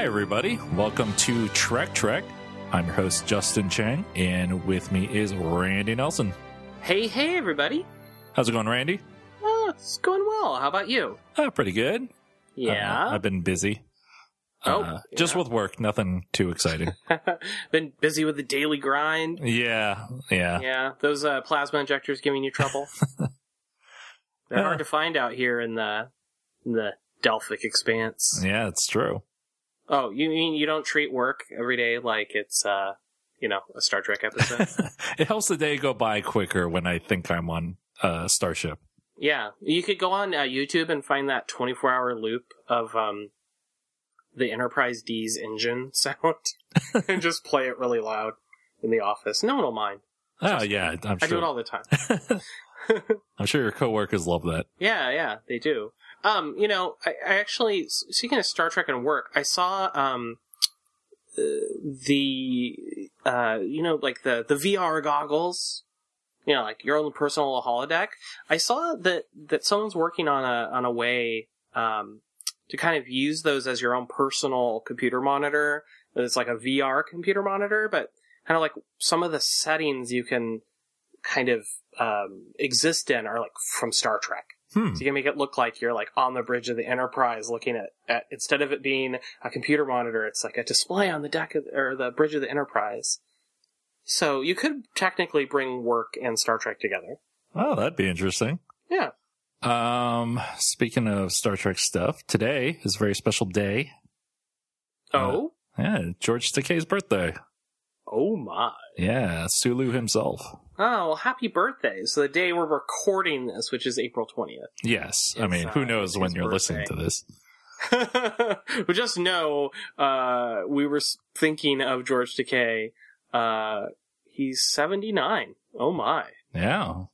[0.00, 0.58] Hi, everybody.
[0.76, 2.24] Welcome to Trek Trek.
[2.72, 6.32] I'm your host, Justin Chang, and with me is Randy Nelson.
[6.80, 7.84] Hey, hey, everybody.
[8.32, 8.98] How's it going, Randy?
[9.42, 10.56] Oh, it's going well.
[10.56, 11.18] How about you?
[11.36, 12.08] Uh, pretty good.
[12.54, 13.08] Yeah.
[13.08, 13.82] Uh, I've been busy.
[14.64, 16.92] Oh, Uh, Just with work, nothing too exciting.
[17.70, 19.40] Been busy with the daily grind.
[19.42, 20.60] yeah, yeah.
[20.62, 22.86] Yeah, those uh, plasma injectors giving you trouble.
[24.48, 24.62] They're Yeah.
[24.62, 26.08] hard to find out here in the
[26.64, 28.40] in the Delphic expanse.
[28.42, 29.24] Yeah, it's true.
[29.90, 32.92] Oh, you mean you don't treat work every day like it's uh,
[33.40, 34.68] you know, a Star Trek episode?
[35.18, 38.78] it helps the day go by quicker when I think I'm on uh, Starship.
[39.18, 43.30] yeah, you could go on uh, YouTube and find that 24-hour loop of um
[44.34, 46.36] the Enterprise D's engine sound
[47.08, 48.34] and just play it really loud
[48.82, 49.42] in the office.
[49.42, 50.00] No one will mind.
[50.40, 51.82] Oh, yeah, I'm I do it all the time.
[53.38, 54.66] I'm sure your coworkers love that.
[54.78, 55.92] Yeah, yeah, they do.
[56.22, 60.38] Um, you know, I, I actually speaking of Star Trek and work, I saw um
[61.38, 61.42] uh,
[61.82, 65.84] the uh you know like the the VR goggles,
[66.46, 68.08] you know, like your own personal holodeck.
[68.48, 72.20] I saw that that someone's working on a on a way um
[72.68, 75.84] to kind of use those as your own personal computer monitor.
[76.14, 78.12] It's like a VR computer monitor, but
[78.46, 80.62] kind of like some of the settings you can
[81.22, 81.66] kind of
[81.98, 84.46] um, exist in are like from Star Trek.
[84.72, 84.94] Hmm.
[84.94, 87.50] So you can make it look like you're like on the bridge of the Enterprise
[87.50, 91.22] looking at, at instead of it being a computer monitor, it's like a display on
[91.22, 93.18] the deck of, or the bridge of the Enterprise.
[94.04, 97.16] So you could technically bring work and Star Trek together.
[97.54, 98.60] Oh, that'd be interesting.
[98.88, 99.10] Yeah.
[99.62, 103.90] Um, speaking of Star Trek stuff, today is a very special day.
[105.12, 107.34] Oh, Yeah, George Takei's birthday.
[108.10, 108.72] oh my.
[108.96, 110.40] Yeah, Sulu himself.
[110.82, 112.04] Oh, well, happy birthday.
[112.06, 114.64] So the day we're recording this, which is April 20th.
[114.82, 117.22] Yes, I mean, uh, who knows it's when you're listening to this?
[117.90, 121.02] but just know, uh, we were
[121.34, 122.92] thinking of George Takei.
[123.32, 123.88] Uh,
[124.24, 125.54] he's 79.
[125.78, 126.24] Oh my.
[126.54, 127.04] Yeah,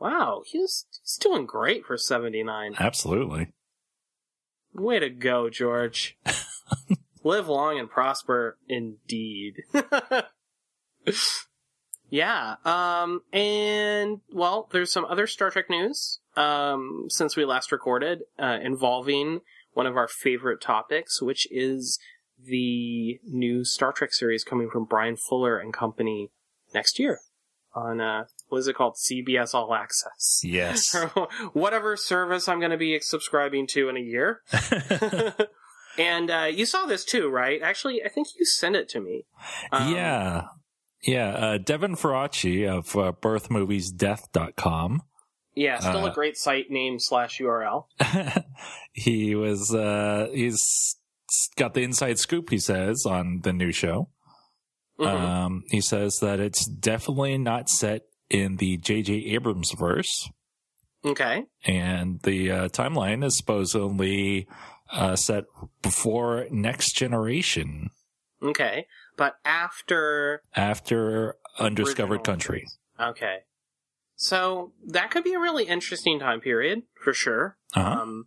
[0.00, 2.74] Wow, he's, he's doing great for 79.
[2.80, 3.52] absolutely.
[4.74, 6.18] Way to go, George.
[7.22, 9.62] Live long and prosper indeed.
[12.12, 18.20] yeah, um, and, well, there's some other Star Trek news, um, since we last recorded,
[18.38, 19.40] uh, involving
[19.72, 21.98] one of our favorite topics, which is
[22.38, 26.28] the new Star Trek series coming from Bryan Fuller and company
[26.74, 27.20] next year
[27.74, 28.96] on, uh, what is it called?
[28.96, 30.42] CBS All Access.
[30.44, 30.94] Yes.
[31.54, 34.42] whatever service I'm going to be subscribing to in a year.
[35.98, 37.62] and uh, you saw this too, right?
[37.62, 39.24] Actually, I think you sent it to me.
[39.70, 40.42] Um, yeah.
[41.04, 41.28] Yeah.
[41.30, 45.02] Uh, Devin Faraci of uh, birthmoviesdeath.com.
[45.54, 47.84] Yeah, still Uh, a great site name slash URL.
[48.92, 50.96] he was, uh, he's
[51.56, 54.08] got the inside scoop, he says, on the new show.
[54.98, 55.06] Mhm.
[55.20, 59.12] Um, he says that it's definitely not set in the J.J.
[59.34, 60.30] Abrams verse.
[61.04, 61.44] okay.
[61.64, 64.46] and the uh, timeline is supposedly
[64.92, 65.44] uh, set
[65.82, 67.90] before Next Generation,
[68.42, 68.86] Okay.
[69.16, 70.42] But after.
[70.56, 72.24] after Undiscovered.
[72.24, 72.66] Country.
[72.98, 73.38] Okay.
[74.16, 77.56] So that could be a really interesting time period, for sure.
[77.74, 78.02] Uh-huh.
[78.02, 78.26] Um,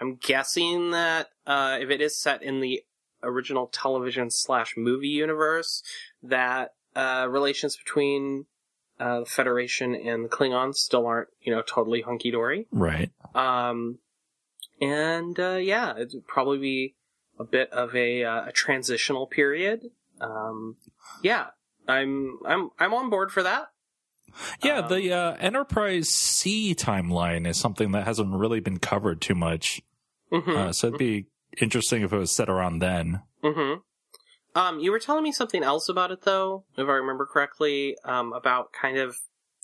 [0.00, 2.82] I'm guessing that uh, if it is set in the
[3.22, 5.82] original television slash movie universe,
[6.22, 8.46] that uh, relations between
[8.98, 12.66] uh, the Federation and the Klingons still aren't, you know, totally hunky dory.
[12.72, 13.10] right.
[13.34, 13.98] Um,
[14.80, 16.94] and uh, yeah, it'd probably be
[17.38, 19.90] a bit of a, uh, a transitional period.
[20.20, 20.76] Um,
[21.22, 21.46] yeah,
[21.88, 23.68] I'm I'm I'm on board for that.
[24.62, 29.34] Yeah, Um, the uh, Enterprise C timeline is something that hasn't really been covered too
[29.34, 29.80] much.
[30.32, 30.48] Mhm.
[30.56, 31.26] Uh, so it'd be
[31.60, 33.22] interesting if it was set around then.
[33.42, 33.80] Mm-hmm.
[34.58, 38.32] Um, you were telling me something else about it, though, if I remember correctly, um,
[38.32, 39.16] about kind of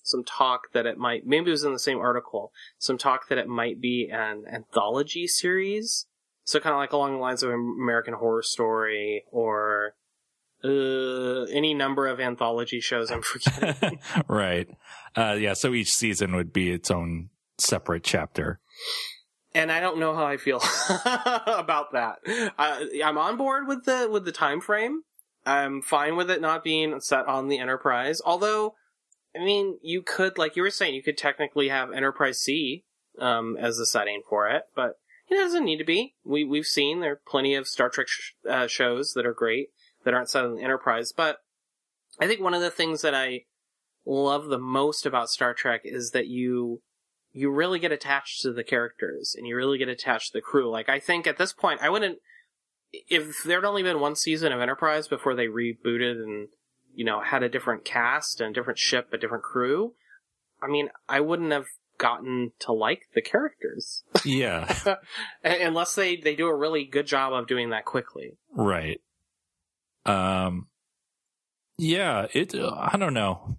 [0.03, 3.39] some talk that it might, maybe it was in the same article, some talk that
[3.39, 6.07] it might be an anthology series.
[6.45, 9.95] So kind of like along the lines of American Horror Story or
[10.65, 13.99] uh, any number of anthology shows I'm forgetting.
[14.29, 14.69] right.
[15.17, 18.61] Uh, yeah, so each season would be its own separate chapter.
[19.55, 20.57] and I don't know how I feel
[21.05, 22.17] about that.
[22.59, 25.03] I, I'm on board with the with the time frame.
[25.45, 28.21] I'm fine with it not being set on the Enterprise.
[28.25, 28.77] Although,
[29.35, 32.85] I mean, you could, like you were saying, you could technically have Enterprise C
[33.19, 36.15] um, as the setting for it, but it doesn't need to be.
[36.25, 39.71] We we've seen there are plenty of Star Trek sh- uh, shows that are great
[40.05, 41.13] that aren't set on the Enterprise.
[41.13, 41.39] But
[42.21, 43.43] I think one of the things that I
[44.05, 46.83] love the most about Star Trek is that you
[47.35, 50.71] you really get attached to the characters and you really get attached to the crew.
[50.71, 52.19] Like I think at this point I wouldn't
[52.93, 56.49] if there'd only been one season of Enterprise before they rebooted and
[56.95, 59.95] you know had a different cast and a different ship, a different crew,
[60.63, 61.67] I mean, I wouldn't have
[61.99, 64.97] gotten to like the characters Yeah,
[65.45, 68.37] unless they they do a really good job of doing that quickly.
[68.55, 69.01] right.
[70.05, 70.67] Um,
[71.79, 72.55] yeah, it.
[72.55, 73.59] I don't know.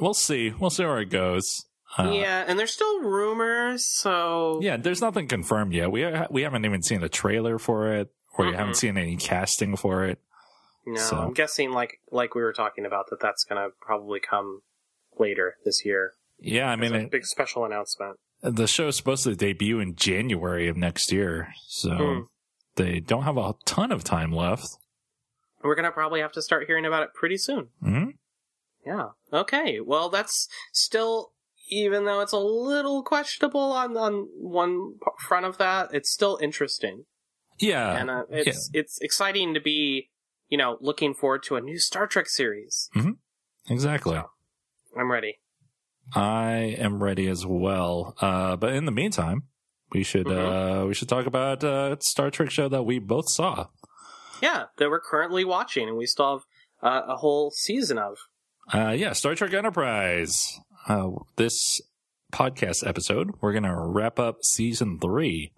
[0.00, 0.50] We'll see.
[0.58, 1.64] We'll see where it goes.
[1.98, 5.92] Uh, yeah, and there's still rumors, so Yeah, there's nothing confirmed yet.
[5.92, 9.76] We we haven't even seen a trailer for it, or you haven't seen any casting
[9.76, 10.18] for it.
[10.86, 14.62] No, So- I'm guessing like like we were talking about that that's gonna probably come
[15.18, 16.14] later this year.
[16.40, 18.18] Yeah, I mean, a it, big special announcement.
[18.40, 22.20] the show is supposed to debut in January of next year, so Hmm.
[22.76, 24.66] they don't have a ton of time left.
[25.62, 27.68] We're gonna probably have to start hearing about it pretty soon.
[27.82, 28.10] hmm
[28.86, 29.10] Yeah.
[29.32, 29.80] Okay.
[29.80, 31.32] Well, that's still,
[31.70, 34.94] even though it's a little questionable on on one
[35.28, 37.04] front of that, it's still interesting,
[37.58, 40.10] Yeah, and uh, it's it's exciting to be,
[40.48, 42.90] you know, looking forward to a new Star Trek series.
[43.70, 44.14] exactly.
[44.16, 44.28] So.
[44.98, 45.38] I'm ready.
[46.14, 48.14] I am ready as well.
[48.20, 49.44] Uh, but in the meantime,
[49.92, 50.82] we should Mhm.
[50.82, 53.68] uh, we should talk about uh, Star Trek show that we both saw.
[54.42, 56.42] Yeah, that we're currently watching, and we still
[56.82, 58.18] have uh, a whole season of.
[58.74, 60.60] Uh, yeah, Star Trek Enterprise.
[60.88, 61.80] Uh, this
[62.32, 65.52] podcast episode, we're going to wrap up season three.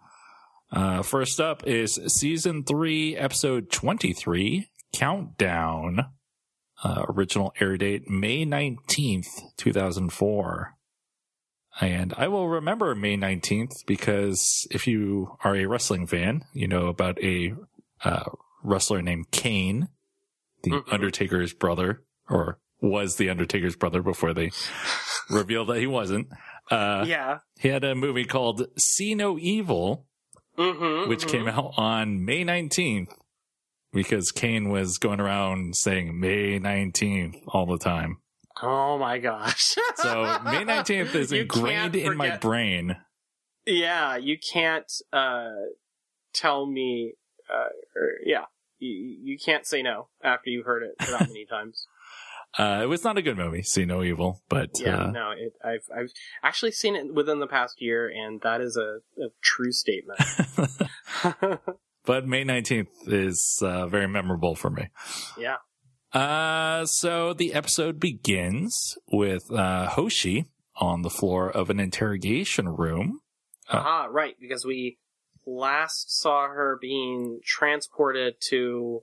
[0.71, 6.07] Uh, first up is season three, episode 23, Countdown.
[6.83, 10.75] Uh, original air date May 19th, 2004.
[11.81, 16.89] And I will remember May 19th because if you are a wrestling fan, you know
[16.89, 17.55] about a
[18.05, 18.25] uh,
[18.65, 19.89] wrestler named Kane,
[20.63, 20.93] the Mhm.
[20.93, 24.51] Undertaker's brother, or was the Undertaker's brother before they
[25.31, 26.29] revealed that he wasn't.
[26.71, 27.39] Uh, yeah.
[27.59, 30.07] He had a movie called See No Evil,
[30.59, 31.09] Mm-hmm.
[31.09, 33.09] which came out on May 19th
[33.93, 38.19] because Kane was going around saying May 19th all the time.
[38.63, 39.75] Oh my gosh.
[39.97, 42.97] So May 19th is You ingrained in my brain.
[43.67, 45.51] Yeah, you can't uh,
[46.33, 47.15] tell me.
[47.53, 48.45] Uh, or, yeah,
[48.87, 51.87] you, you can't say no after you've heard it that many times.
[52.57, 55.55] Uh, it was not a good movie, See No Evil, but Yeah, uh, no, it,
[55.65, 56.11] I've I've
[56.43, 60.21] actually seen it within the past year, and that is a, a true statement.
[62.05, 64.89] but May 19th is uh, very memorable for me.
[65.39, 65.57] yeah.
[66.13, 70.47] Uh, so the episode begins with uh, Hoshi
[70.77, 73.19] on the floor of an interrogation room.
[73.69, 73.79] Uh.
[73.79, 74.99] Aha, right, because we
[75.47, 79.03] last saw her being transported to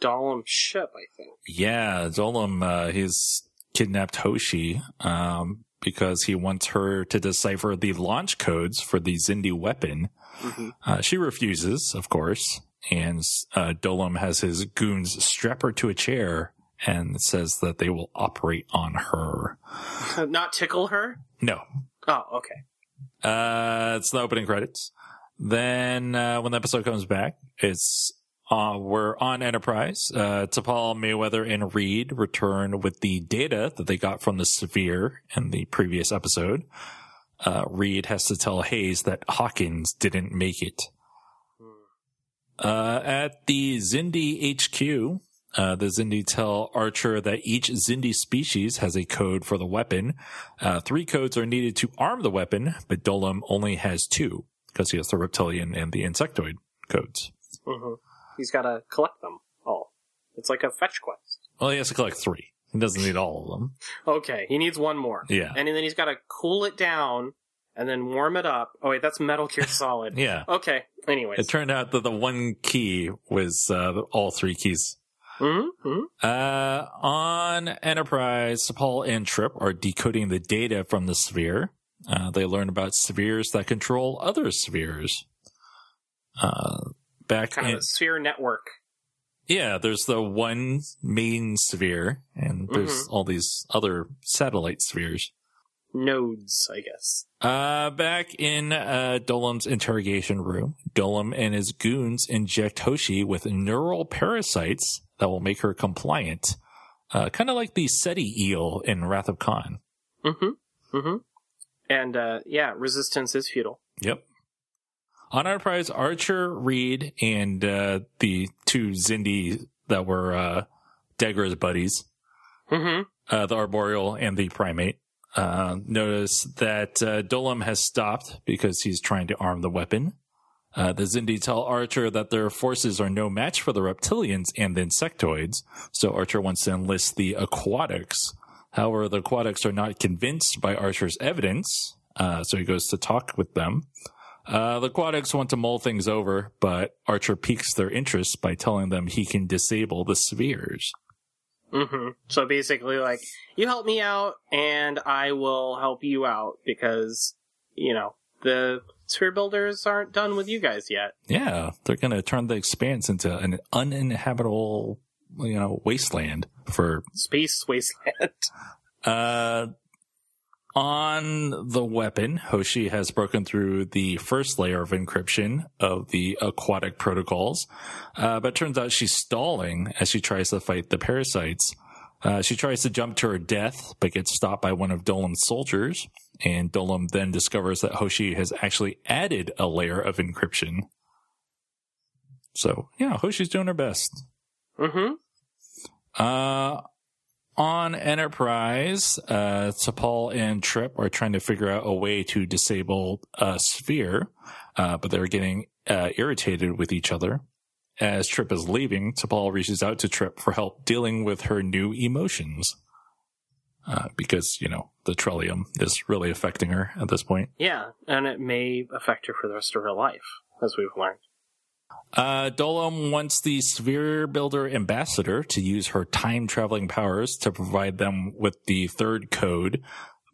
[0.00, 1.30] Dolim's ship, I think.
[1.46, 8.38] Yeah, Dolim, uh, he's kidnapped Hoshi um, because he wants her to decipher the launch
[8.38, 10.08] codes for the Xindi weapon.
[10.40, 10.70] Mm-hmm.
[10.84, 12.60] Uh, she refuses, of course,
[12.90, 13.22] and
[13.54, 16.52] uh, Dolim has his goons strap her to a chair
[16.84, 19.56] and says that they will operate on her.
[20.26, 21.20] Not tickle her?
[21.40, 21.62] No,
[22.08, 22.64] Oh, okay.
[23.22, 24.90] Uh, it's the opening credits.
[25.44, 28.12] Then uh, when the episode comes back, it's
[28.48, 30.12] uh, we're on Enterprise.
[30.14, 35.22] Uh, T'Pol, Mayweather, and Reed return with the data that they got from the Sphere
[35.34, 36.62] in the previous episode.
[37.44, 40.80] Uh, Reed has to tell Hayes that Hawkins didn't make it.
[42.56, 45.20] Uh, at the Xindi HQ,
[45.56, 50.14] uh, the Xindi tell Archer that each Xindi species has a code for the weapon.
[50.60, 54.90] Uh, three codes are needed to arm the weapon, but Dolim only has two because
[54.90, 56.54] he has the reptilian and the insectoid
[56.88, 57.32] codes.
[57.66, 57.94] hmm
[58.36, 59.92] He's got to collect them all.
[60.36, 61.48] It's like a fetch quest.
[61.60, 62.48] Well, he has to collect three.
[62.72, 63.72] He doesn't need all of them.
[64.06, 65.24] Okay, he needs one more.
[65.28, 65.52] Yeah.
[65.54, 67.34] And then he's got to cool it down
[67.76, 68.72] and then warm it up.
[68.82, 70.16] Oh, wait, that's Metal Gear Solid.
[70.16, 70.44] Yeah.
[70.48, 71.38] Okay, anyways.
[71.38, 74.96] It turned out that the one key was uh, all three keys.
[75.38, 81.70] hmm Uh, on Enterprise, T'Pol and Trip are decoding the data from the sphere.
[82.08, 85.24] Uh, they learn about spheres that control other spheres.
[86.40, 86.90] Uh,
[87.26, 88.66] back Kind in, of a sphere network.
[89.46, 95.32] yeah, there's the one main sphere, and there's all these other satellite spheres.
[95.94, 97.26] Nodes, I guess.
[97.42, 104.06] Uh, back in uh, Dolim's interrogation room, Dolim and his goons inject Hoshi with neural
[104.06, 106.56] parasites that will make her compliant.
[107.12, 109.80] Uh, kind of like the Ceti eel in Wrath of Khan.
[110.24, 110.96] Mm-hmm.
[110.96, 111.16] Mm-hmm.
[111.88, 113.80] And, uh, yeah, resistance is futile.
[114.00, 114.22] Yep.
[115.30, 120.64] On Enterprise, Archer, Reed, and uh, the two Xindi that were uh,
[121.18, 122.04] Degra's buddies,
[122.70, 123.02] Mm-hmm.
[123.34, 124.98] uh, the Arboreal and the Primate,
[125.36, 130.14] uh, notice that uh, Dolim has stopped because he's trying to arm the weapon.
[130.74, 134.74] Uh, the Xindi tell Archer that their forces are no match for the reptilians and
[134.74, 135.62] the insectoids,
[135.92, 138.32] so Archer wants to enlist the aquatics.
[138.72, 143.32] However, the aquatics are not convinced by Archer's evidence, uh, so he goes to talk
[143.36, 143.82] with them.
[144.46, 148.88] Uh, the aquatics want to mull things over, but Archer piques their interest by telling
[148.88, 150.90] them he can disable the spheres.
[151.72, 153.20] hmm So basically, like,
[153.56, 157.34] you help me out, and I will help you out because,
[157.74, 161.12] you know, the sphere builders aren't done with you guys yet.
[161.28, 164.98] Yeah, they're going to turn the expanse into an uninhabitable,
[165.38, 168.32] you know, wasteland for Space wasteland.
[169.04, 169.66] Uh,
[170.74, 176.98] on the weapon, Hoshi has broken through the first layer of encryption of the aquatic
[176.98, 177.66] protocols,
[178.16, 181.74] uh, but turns out she's stalling as she tries to fight the parasites.
[182.22, 185.42] Uh, she tries to jump to her death, but gets stopped by one of Dolim's
[185.44, 186.08] soldiers,
[186.44, 190.84] and Dolim then discovers that Hoshi has actually added a layer of encryption.
[192.54, 194.24] So, yeah, Hoshi's doing her best.
[194.78, 195.14] hmm
[196.18, 196.80] Uh,
[197.56, 203.20] on Enterprise, uh, T'Pol and Trip are trying to figure out a way to disable
[203.34, 204.30] a sphere,
[204.76, 207.40] uh, but they're getting uh, irritated with each other.
[208.00, 211.92] As Trip is leaving, T'Pol reaches out to Trip for help dealing with her new
[211.92, 212.74] emotions.
[213.84, 217.50] Uh, because, you know, the Trellium is really affecting her at this point.
[217.58, 220.20] Yeah, and it may affect her for the rest of her life,
[220.62, 221.18] as we've learned.
[222.14, 227.96] Uh, Dolim wants the Sphere Builder Ambassador to use her time traveling powers to provide
[227.98, 229.82] them with the third code,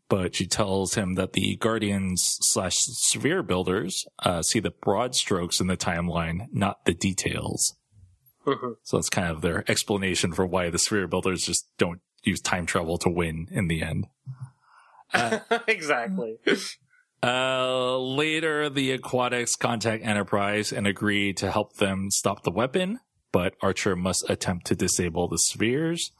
[0.09, 5.61] but she tells him that the Guardians slash Sphere Builders uh, see the broad strokes
[5.61, 7.77] in the timeline, not the details.
[8.45, 8.77] Mhm.
[8.83, 12.67] So that's kind of their explanation for why the Sphere Builders just don't use time
[12.67, 14.07] travel to win in the end.
[15.69, 16.39] exactly.
[17.23, 23.01] Uh, later, the Aquatics contact Enterprise and agree to help them stop the weapon,
[23.33, 26.13] but Archer must attempt to disable the spheres.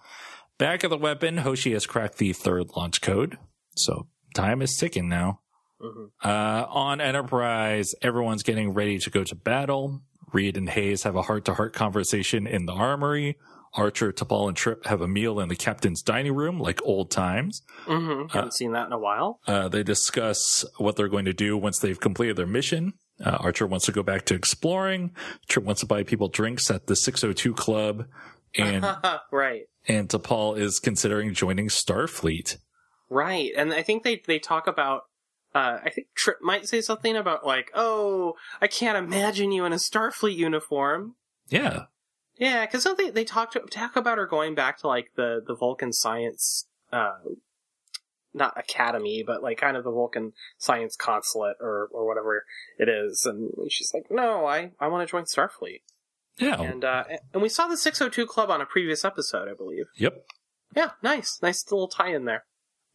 [0.59, 3.39] Back at the weapon, Hoshi has cracked the third launch code,
[3.77, 5.41] so time is ticking now.
[5.81, 6.11] Mhm.
[6.25, 10.03] Uh, on Enterprise, everyone's getting ready to go to battle.
[10.33, 13.37] Reed and Hayes have a heart to heart conversation in the armory.
[13.75, 17.63] Archer, T'Pol, and Trip have a meal in the captain's dining room like old times.
[17.87, 19.41] hmm Haven't seen that in a while.
[19.47, 22.95] Uh, they discuss what they're going to do once they've completed their mission.
[23.25, 25.13] Uh, Archer wants to go back to exploring.
[25.49, 28.07] Trip wants to buy people drinks at the 602 Club.
[28.57, 28.87] And,
[29.33, 29.63] right.
[29.87, 32.57] and T'Pol is considering joining Starfleet.
[33.11, 33.51] Right.
[33.57, 35.03] And I think they, they talk about,
[35.55, 39.73] uh, I think Trip might say something about like, oh, I can't imagine you in
[39.73, 41.17] a Starfleet uniform.
[41.49, 41.85] Yeah.
[42.39, 45.55] Yeah, because they, they talk, to, talk about her going back to like the, the
[45.55, 47.19] Vulcan science, uh,
[48.33, 52.45] not academy, but like kind of the Vulcan science consulate or, or whatever
[52.79, 53.27] it is.
[53.27, 55.81] And she's like, no, I, I want to join Starfleet.
[56.39, 56.61] Yeah.
[56.61, 57.05] And, uh,
[57.35, 59.87] and we saw the 602 Club on a previous episode, I believe.
[59.97, 60.25] Yep.
[60.77, 61.39] Yeah, nice.
[61.43, 62.45] Nice little tie in there.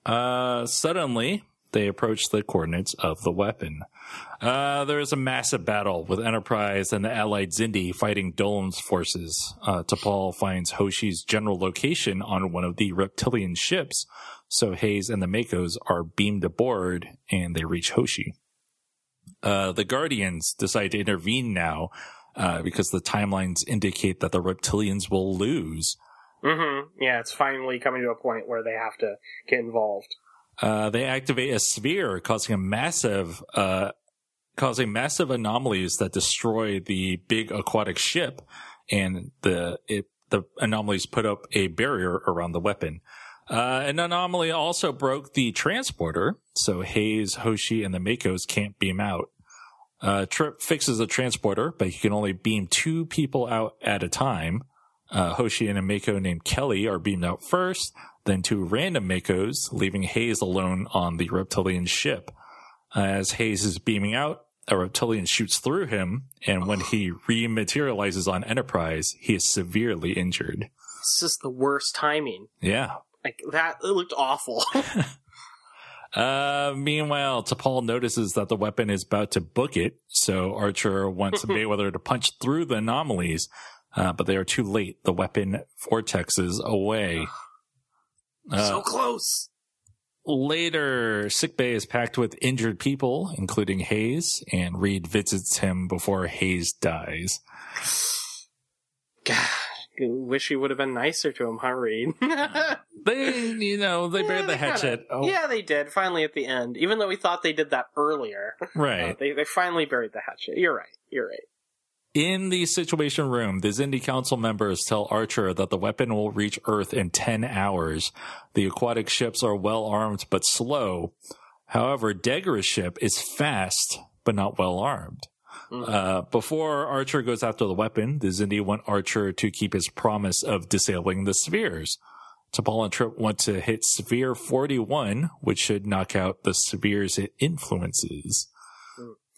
[0.06, 3.82] Uh, suddenly, they approach the coordinates of the weapon.
[4.42, 9.54] Uh, there is a massive battle with Enterprise and the allied Xindi fighting Dolim's forces.
[9.62, 14.06] Uh, T'Pol finds Hoshi's general location on one of the reptilian ships,
[14.48, 18.34] so Hayes and the MACOs are beamed aboard and they reach Hoshi.
[19.42, 21.90] Uh, the Guardians decide to intervene now,
[22.36, 25.98] uh, because the timelines indicate that the reptilians will lose.
[26.44, 26.90] Mm-hmm.
[27.02, 29.16] Yeah, it's finally coming to a point where they have to
[29.48, 30.16] get involved.
[30.62, 33.92] Uh, they activate a sphere, causing a massive, uh,
[34.56, 38.42] causing massive anomalies that destroy the big aquatic ship,
[38.92, 43.02] and the it, the anomalies put up a barrier around the weapon.
[43.50, 49.00] Uh, an anomaly also broke the transporter, so Hayes, Hoshi, and the MACOs can't beam
[49.00, 49.30] out.
[50.02, 54.10] Uh, Trip fixes the transporter, but he can only beam two people out at a
[54.10, 54.64] time.
[55.12, 57.94] Uh, Hoshi and a MACO named Kelly are beamed out first,
[58.26, 62.32] then two random MACOs, leaving Hayes alone on the reptilian ship.
[62.96, 68.44] As Hayes is beaming out, a reptilian shoots through him, and when he rematerializes on
[68.44, 70.70] Enterprise, he is severely injured.
[71.00, 72.48] It's just the worst timing.
[72.62, 72.96] Yeah.
[73.26, 74.64] Like that, it looked awful.
[76.14, 81.44] Uh, meanwhile, T'Pol notices that the weapon is about to book it, so Archer wants
[81.46, 83.50] Mayweather to punch through the anomalies,
[83.96, 85.04] uh, but they are too late.
[85.04, 87.28] The weapon vortexes away.
[88.50, 89.50] so Uh, close.
[90.26, 96.74] later, sickbay is packed with injured people, including Hayes, and Reed visits him before Hayes
[96.74, 97.40] dies.
[99.26, 99.38] God,
[100.00, 102.10] wish he would have been nicer to him, huh, Reed?
[103.06, 105.08] They, you know, they buried the they kinda- hatchet.
[105.10, 105.92] Oh, Yeah, they did.
[105.92, 109.20] Finally, at the end, even though we thought they did that earlier, uh, right.
[109.20, 110.58] they they finally buried the hatchet.
[110.58, 110.88] You're right.
[111.10, 111.44] You're right.
[112.14, 116.60] In the Situation Room, the Xindi Council members tell Archer that the weapon will reach
[116.66, 118.12] Earth in 10 hours.
[118.54, 121.14] The aquatic ships are well armed but slow.
[121.68, 125.28] However, Degra's ship is fast but not well armed.
[125.72, 125.90] Mhm.
[125.90, 130.44] Uh, before Archer goes after the weapon, the Xindi want Archer to keep his promise
[130.44, 131.98] of disabling the spheres.
[132.54, 137.34] T'Pol and Trip want to hit Sphere 41, which should knock out the sphere's it
[137.40, 138.48] influences.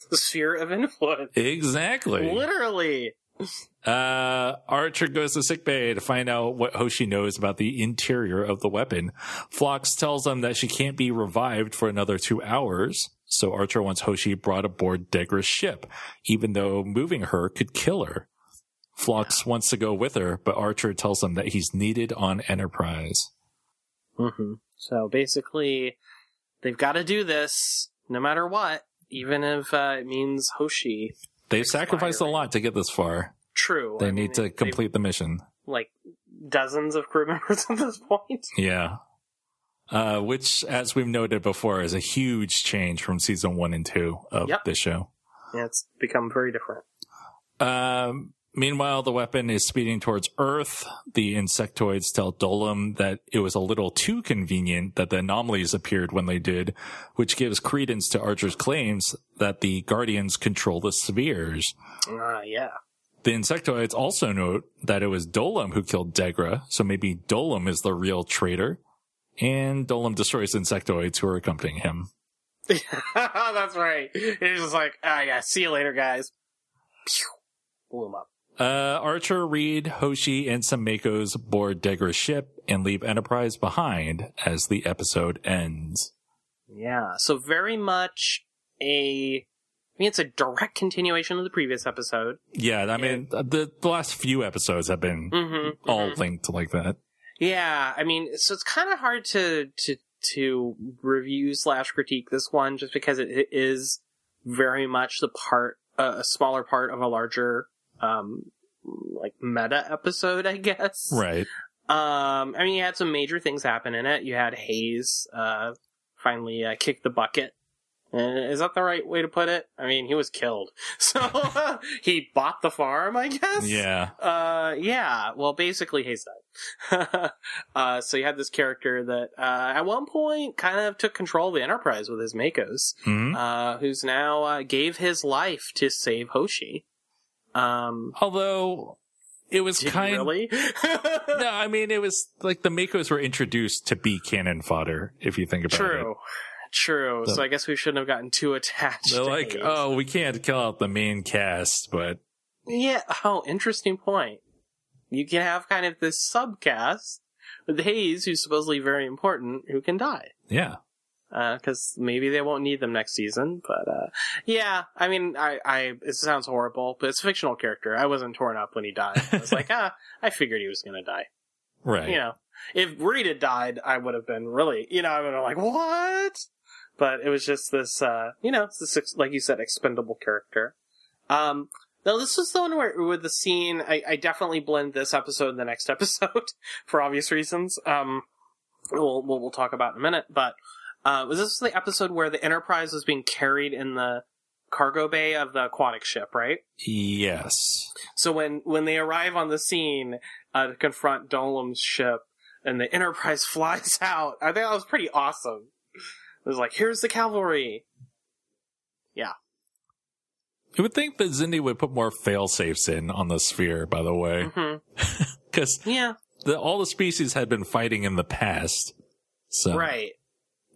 [0.10, 1.32] The sphere of influence.
[1.36, 2.32] Exactly.
[2.32, 3.14] Literally.
[3.86, 8.62] Uh, Archer goes to sickbay to find out what Hoshi knows about the interior of
[8.62, 9.12] the weapon.
[9.52, 14.02] Phlox tells them that she can't be revived for another two hours, so Archer wants
[14.02, 15.86] Hoshi brought aboard Degra's ship,
[16.26, 18.28] even though moving her could kill her.
[18.96, 23.32] Phlox wants to go with her, but Archer tells them that he's needed on Enterprise.
[24.18, 25.98] hmm So basically,
[26.62, 31.14] they've got to do this no matter what, even if uh, it means Hoshi.
[31.50, 33.34] They've sacrificed a lot to get this far.
[33.54, 33.98] True.
[34.00, 35.40] They I mean, need to they've- complete the mission.
[35.66, 35.90] like
[36.50, 38.46] dozens of crew members at this point.
[38.58, 38.98] Yeah.
[39.90, 44.18] Uh, which, as we've noted before, is a huge change from season one and two
[44.32, 44.64] of Yep.
[44.66, 45.10] this show.
[45.54, 46.84] Yeah, it's become very different.
[47.60, 50.86] Um, meanwhile, the weapon is speeding towards Earth.
[51.14, 56.12] The insectoids tell Dolim that it was a little too convenient that the anomalies appeared
[56.12, 56.74] when they did,
[57.16, 61.74] which gives credence to Archer's claims that the Guardians control the spheres.
[62.10, 62.72] Ah, yeah.
[63.24, 67.82] The insectoids also note that it was Dolim who killed Degra, so maybe Dolim is
[67.82, 68.80] the real traitor.
[69.42, 72.10] And Dolim destroys insectoids who are accompanying him.
[73.16, 74.10] That's right.
[74.14, 76.32] It's just like, ah, yeah, see you later, guys.
[77.08, 77.26] Pew.
[77.92, 78.28] Blew him up.
[78.60, 84.68] Uh, Archer, Reed, Hoshi, and some MACOs board Degra's ship and leave Enterprise behind as
[84.68, 86.14] the episode ends.
[86.68, 88.46] Yeah, so very much
[88.82, 89.46] a.
[89.98, 92.38] I mean, it's a direct continuation of the previous episode.
[92.53, 95.90] Yeah, I mean, the, the last few episodes have been Mm-hmm.
[95.90, 96.98] all linked like that.
[97.40, 99.96] Yeah, I mean, so it's kind of hard to to
[100.34, 104.00] to review slash critique this one just because it, it is
[104.44, 107.68] very much the part uh, a smaller part of a larger
[108.01, 108.51] um
[108.86, 111.12] like meta episode, I guess.
[111.14, 111.48] Right.
[111.88, 114.24] Um, I mean, you had some major things happen in it.
[114.24, 115.74] You had Hayes uh
[116.18, 117.54] finally uh, kick the bucket.
[118.14, 119.66] Uh, is that the right way to put it?
[119.78, 120.70] I mean, he was killed,
[121.00, 121.20] so
[122.02, 123.68] he bought the farm, I guess.
[123.68, 124.12] Yeah.
[124.20, 125.32] Uh, yeah.
[125.36, 127.32] Well, basically, Hayes died.
[127.76, 131.50] uh, so you had this character that, uh, at one point kind of took control
[131.50, 135.90] of the Enterprise with his MACOs, hmm uh, who's now, uh, gave his life to
[135.90, 136.86] save Hoshi.
[137.55, 138.98] Um, Although,
[139.50, 140.50] it was kind really?
[141.27, 145.37] No, I mean, it was like the MACOs were introduced to be cannon fodder, if
[145.37, 145.77] you think about it.
[145.77, 146.15] True.
[146.72, 147.24] True.
[147.25, 149.11] The- so I guess we shouldn't have gotten too attached.
[149.11, 152.20] They're to like, oh, we can't kill out the main cast, but
[152.68, 153.01] Yeah.
[153.24, 154.39] Oh, interesting point.
[155.09, 157.20] You can have kind of this subcast
[157.68, 160.31] with Hayes, who's supposedly very important, who can die.
[160.50, 160.75] yeah.
[161.36, 163.62] Because maybe they won't need them next season.
[163.68, 164.08] But uh,
[164.46, 167.96] yeah, I mean, I, I it sounds horrible, but it's a fictional character.
[167.96, 169.22] I wasn't torn up when he died.
[169.32, 171.26] I was like, ah, I figured he was gonna die.
[171.84, 172.10] Right.
[172.10, 172.32] You know,
[172.74, 175.44] if Reed had died, I would have been really, you know, I would have been
[175.44, 176.38] like, what?
[176.98, 180.76] But it was just this, uh, you know, this like you said, expendable character.
[181.30, 181.70] Um,
[182.06, 185.50] now this was the one where with the scene, I, I definitely blend this episode
[185.50, 186.54] and the next episode
[186.86, 187.78] for obvious reasons.
[187.86, 188.22] Um,
[188.92, 190.56] we'll, we'll we'll talk about in a minute, but
[191.05, 194.24] uh, was this the episode where the Enterprise was being carried in the
[194.72, 196.59] cargo bay of the aquatic ship, right?
[196.85, 197.87] Yes.
[198.18, 200.20] So when when they arrive on the scene
[200.53, 202.22] uh, to confront Dolim's ship,
[202.63, 205.70] and the Enterprise flies out, I think that was pretty awesome.
[205.94, 207.85] It was like, "Here's the cavalry."
[209.13, 209.33] Yeah.
[210.77, 214.01] You would think that Xindi would put more fail safes in on the sphere, by
[214.01, 214.50] the way,
[215.46, 218.94] because Yeah, the, all the species had been fighting in the past,
[219.48, 220.11] so right.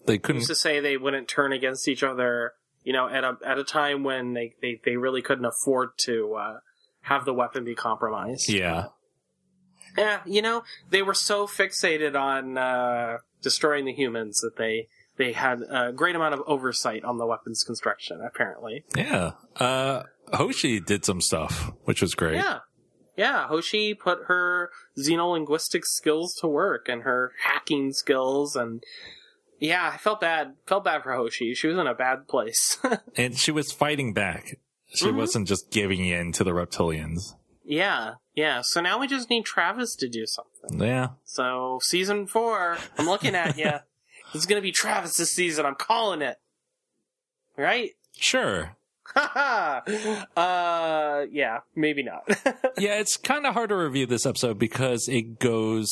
[0.09, 0.45] They Used couldn't.
[0.47, 4.03] to say they wouldn't turn against each other, you know, at a at a time
[4.03, 6.59] when they they, they really couldn't afford to uh,
[7.01, 8.49] have the weapon be compromised.
[8.49, 8.87] Yeah,
[9.97, 15.33] Yeah, you know, they were so fixated on uh, destroying the humans that they they
[15.33, 18.21] had a great amount of oversight on the weapons construction.
[18.21, 19.31] Apparently, yeah.
[19.55, 22.35] Uh, Hoshi did some stuff, which was great.
[22.35, 22.59] yeah,
[23.17, 23.47] yeah.
[23.47, 28.83] Hoshi put her xenolinguistic skills to work and her hacking skills, and
[29.59, 30.55] yeah, I felt bad.
[30.67, 31.53] Felt bad for Hoshi.
[31.53, 32.77] She was in a bad place.
[33.15, 34.57] And she was fighting back.
[34.93, 35.15] She Mhm.
[35.15, 37.35] wasn't just giving in to the reptilians.
[37.63, 38.61] Yeah, yeah.
[38.63, 40.81] So now we just need Travis to do something.
[40.81, 41.09] Yeah.
[41.25, 43.71] So season four, I'm looking at you.
[44.33, 45.65] It's gonna be Travis this season.
[45.65, 46.37] I'm calling it.
[47.57, 47.91] Right?
[48.15, 48.75] Sure.
[49.15, 49.81] uh,
[51.31, 52.23] yeah, maybe not.
[52.77, 55.91] Yeah, it's kind of hard to review this episode because it goes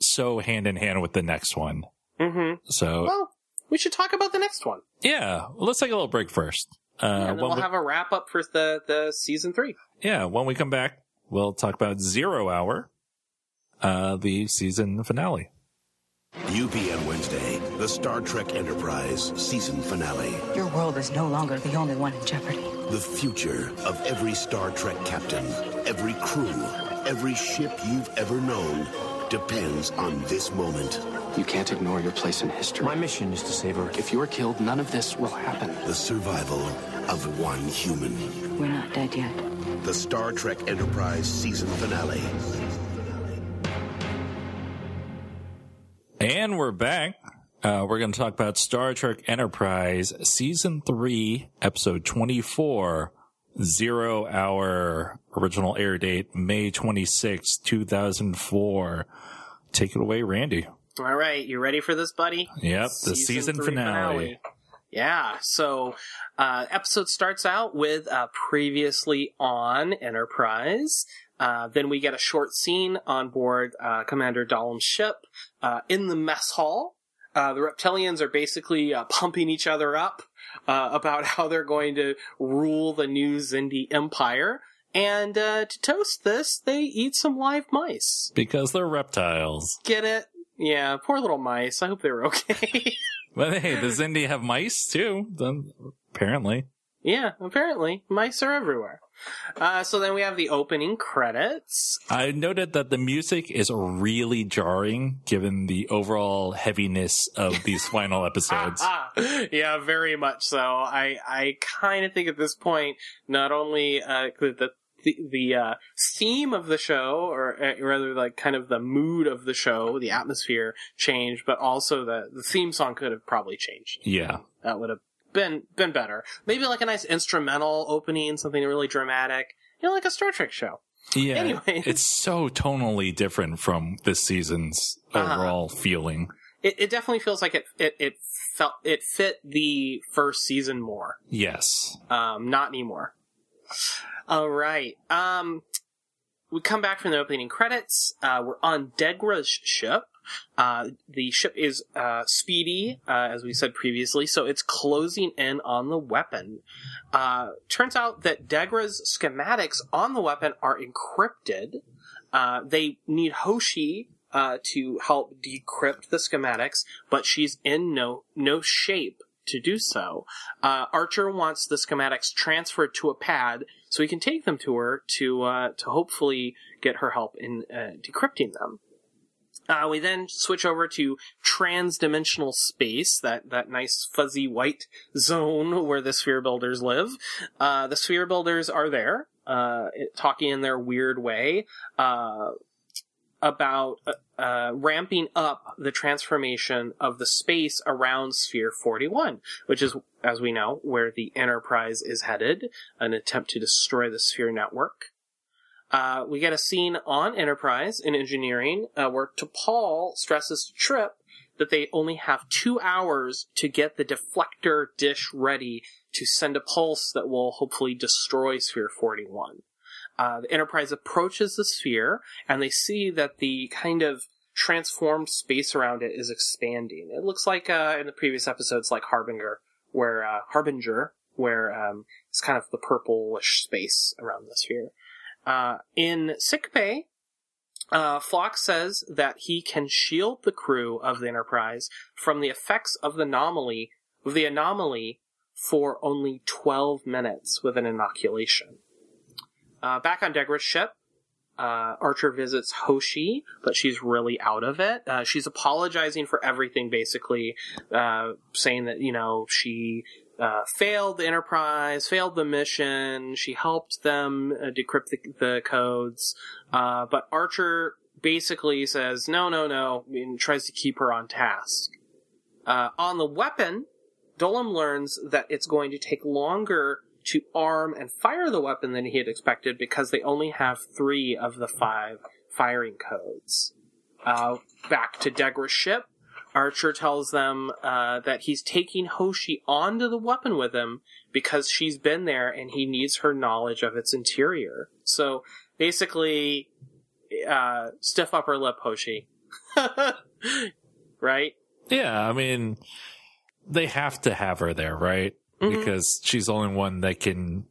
[0.00, 1.84] so hand in hand with the next one.
[2.18, 3.30] Hmm So, Well,
[3.70, 4.80] we should talk about the next one.
[5.02, 6.68] yeah, let's take a little break first.
[7.02, 9.74] Uh, and then we'll we- have a wrap up for the, the season three.
[10.02, 10.98] yeah, when we come back,
[11.28, 12.88] we'll talk about Zero Hour,
[13.82, 15.50] uh, the season finale.
[16.46, 20.34] UPN Wednesday, the Star Trek Enterprise season finale.
[20.56, 22.60] Your world is no longer the only one in jeopardy.
[22.90, 25.46] The future of every Star Trek captain,
[25.86, 26.52] every crew,
[27.06, 28.86] every ship you've ever known
[29.30, 31.00] depends on this moment.
[31.36, 32.84] You can't ignore your place in history.
[32.84, 33.98] My mission is to save Earth.
[33.98, 35.74] If you're killed, none of this will happen.
[35.84, 36.60] The survival
[37.08, 38.14] of one human.
[38.56, 39.32] We're not dead yet.
[39.82, 42.22] The Star Trek Enterprise season finale.
[46.20, 47.16] And we're back.
[47.64, 53.12] Uh, we're going to talk about Star Trek Enterprise Season 3, Episode 24,
[53.60, 59.06] Zero Hour, original air date, May 26, 2004.
[59.72, 60.68] Take it away, Randy.
[60.98, 62.48] All right, you ready for this, buddy?
[62.62, 64.38] Yep, the season, three finale.
[64.92, 65.96] Yeah, so
[66.38, 71.04] uh, episode starts out with uh, previously on Enterprise.
[71.40, 75.16] Uh, then we get a short scene on board uh, Commander Dolim's ship
[75.62, 76.94] uh, in the mess hall.
[77.34, 80.22] Uh, the reptilians are basically uh, pumping each other up
[80.68, 84.60] uh, about how they're going to rule the new Xindi Empire.
[84.94, 88.30] And uh, to toast this, they eat some live mice.
[88.32, 89.80] Because they're reptiles.
[89.82, 90.26] Get it?
[90.64, 91.82] Yeah, poor little mice.
[91.82, 92.96] I hope they were okay.
[93.36, 95.26] But hey, does Indy have mice too?
[95.34, 95.72] Then
[96.14, 96.66] apparently.
[97.02, 98.04] Yeah, apparently.
[98.08, 99.00] Mice are everywhere.
[99.56, 101.98] Uh, so then we have the opening credits.
[102.08, 108.24] I noted that the music is really jarring given the overall heaviness of these final
[108.24, 108.80] episodes.
[108.82, 109.10] Ah,
[109.52, 110.58] yeah, very much so.
[110.58, 112.96] I, I kind of think at this point,
[113.28, 114.70] not only, uh, the,
[115.04, 115.74] the, the, uh,
[116.16, 119.98] theme of the show, or uh, rather like kind of the mood of the show,
[119.98, 124.00] the atmosphere changed, but also the, the theme song could have probably changed.
[124.02, 124.38] Yeah.
[124.62, 124.98] That would have
[125.32, 126.24] been, been better.
[126.46, 129.54] Maybe like a nice instrumental opening, something really dramatic.
[129.80, 130.80] You know, like a Star Trek show.
[131.14, 131.34] Yeah.
[131.34, 131.86] Anyways.
[131.86, 135.34] It's so tonally different from this season's Uh-huh.
[135.34, 136.28] overall feeling.
[136.62, 138.14] It, it definitely feels like it, it, it
[138.56, 141.18] felt, it fit the first season more.
[141.28, 141.98] Yes.
[142.08, 143.14] Um, not anymore.
[144.26, 144.96] All right.
[145.10, 145.62] Um,
[146.50, 148.14] we come back from the opening credits.
[148.22, 150.04] Uh, we're on Degra's ship.
[150.56, 155.60] Uh, the ship is uh, speedy, uh, as we said previously, so it's closing in
[155.60, 156.60] on the weapon.
[157.12, 161.82] Uh, turns out that Degra's schematics on the weapon are encrypted.
[162.32, 164.08] Uh, they need Hoshi
[164.62, 170.24] to help decrypt the schematics, but she's in no no shape to do so.
[170.62, 175.02] Archer wants the schematics transferred to a pad so he can take them to her
[175.06, 178.80] to uh, to hopefully get her help in uh, decrypting them.
[179.68, 186.02] Uh, we then switch over to trans-dimensional space, that, that nice fuzzy white zone where
[186.02, 187.10] the sphere builders live.
[187.58, 191.64] Uh, the sphere builders are there, uh, talking in their weird way,
[191.98, 192.50] uh,
[193.40, 199.94] about, uh, uh, ramping up the transformation of the space around Sphere 41, which is,
[200.24, 205.06] as we know, where the Enterprise is headed, an attempt to destroy the Sphere network.
[205.90, 211.12] Uh, we get a scene on Enterprise in engineering uh, where T'Pol stresses to Trip
[211.58, 215.82] that they only have two hours to get the deflector dish ready
[216.12, 219.62] to send a pulse that will hopefully destroy Sphere 41.
[220.18, 225.74] Uh, the Enterprise approaches the sphere and they see that the kind of transformed space
[225.74, 227.10] around it is expanding.
[227.12, 229.60] It looks like uh, in the previous episodes, like Harbinger,
[229.94, 234.88] where uh, Harbinger, where um, it's kind of the purplish space around the sphere.
[235.46, 237.06] Uh, in sickbay,
[237.92, 242.96] uh, Phlox says that he can shield the crew of the Enterprise from the effects
[243.02, 243.90] of the anomaly,
[244.26, 245.20] the anomaly,
[245.54, 248.78] for only 12 minutes with an inoculation.
[249.82, 250.94] Uh, back on Degra's ship,
[251.58, 255.06] uh, Archer visits Hoshi, but she's really out of it.
[255.06, 257.54] Uh, she's apologizing for everything, basically,
[257.92, 260.04] uh, saying that, you know, she
[260.38, 266.34] uh, failed the Enterprise, failed the mission, she helped them uh, decrypt the, the codes,
[266.72, 271.90] uh, but Archer basically says, no, no, no, and tries to keep her on task.
[272.66, 273.84] Uh, on the weapon,
[274.38, 279.06] Dolim learns that it's going to take longer to arm and fire the weapon than
[279.06, 282.18] he had expected because they only have three of the five
[282.50, 283.72] firing codes.
[284.24, 284.56] Uh,
[284.88, 286.04] back to Degra's ship,
[286.54, 291.00] Archer tells them uh, that he's taking Hoshi onto the weapon with him
[291.32, 294.88] because she's been there and he needs her knowledge of its interior.
[295.02, 295.42] So
[295.78, 296.68] basically,
[297.48, 299.26] uh, stiff upper lip Hoshi.
[301.20, 301.54] right?
[301.90, 302.78] Yeah, I mean,
[303.66, 305.34] they have to have her there, right?
[305.70, 305.78] Mhm.
[305.78, 307.66] Because she's the only one that can.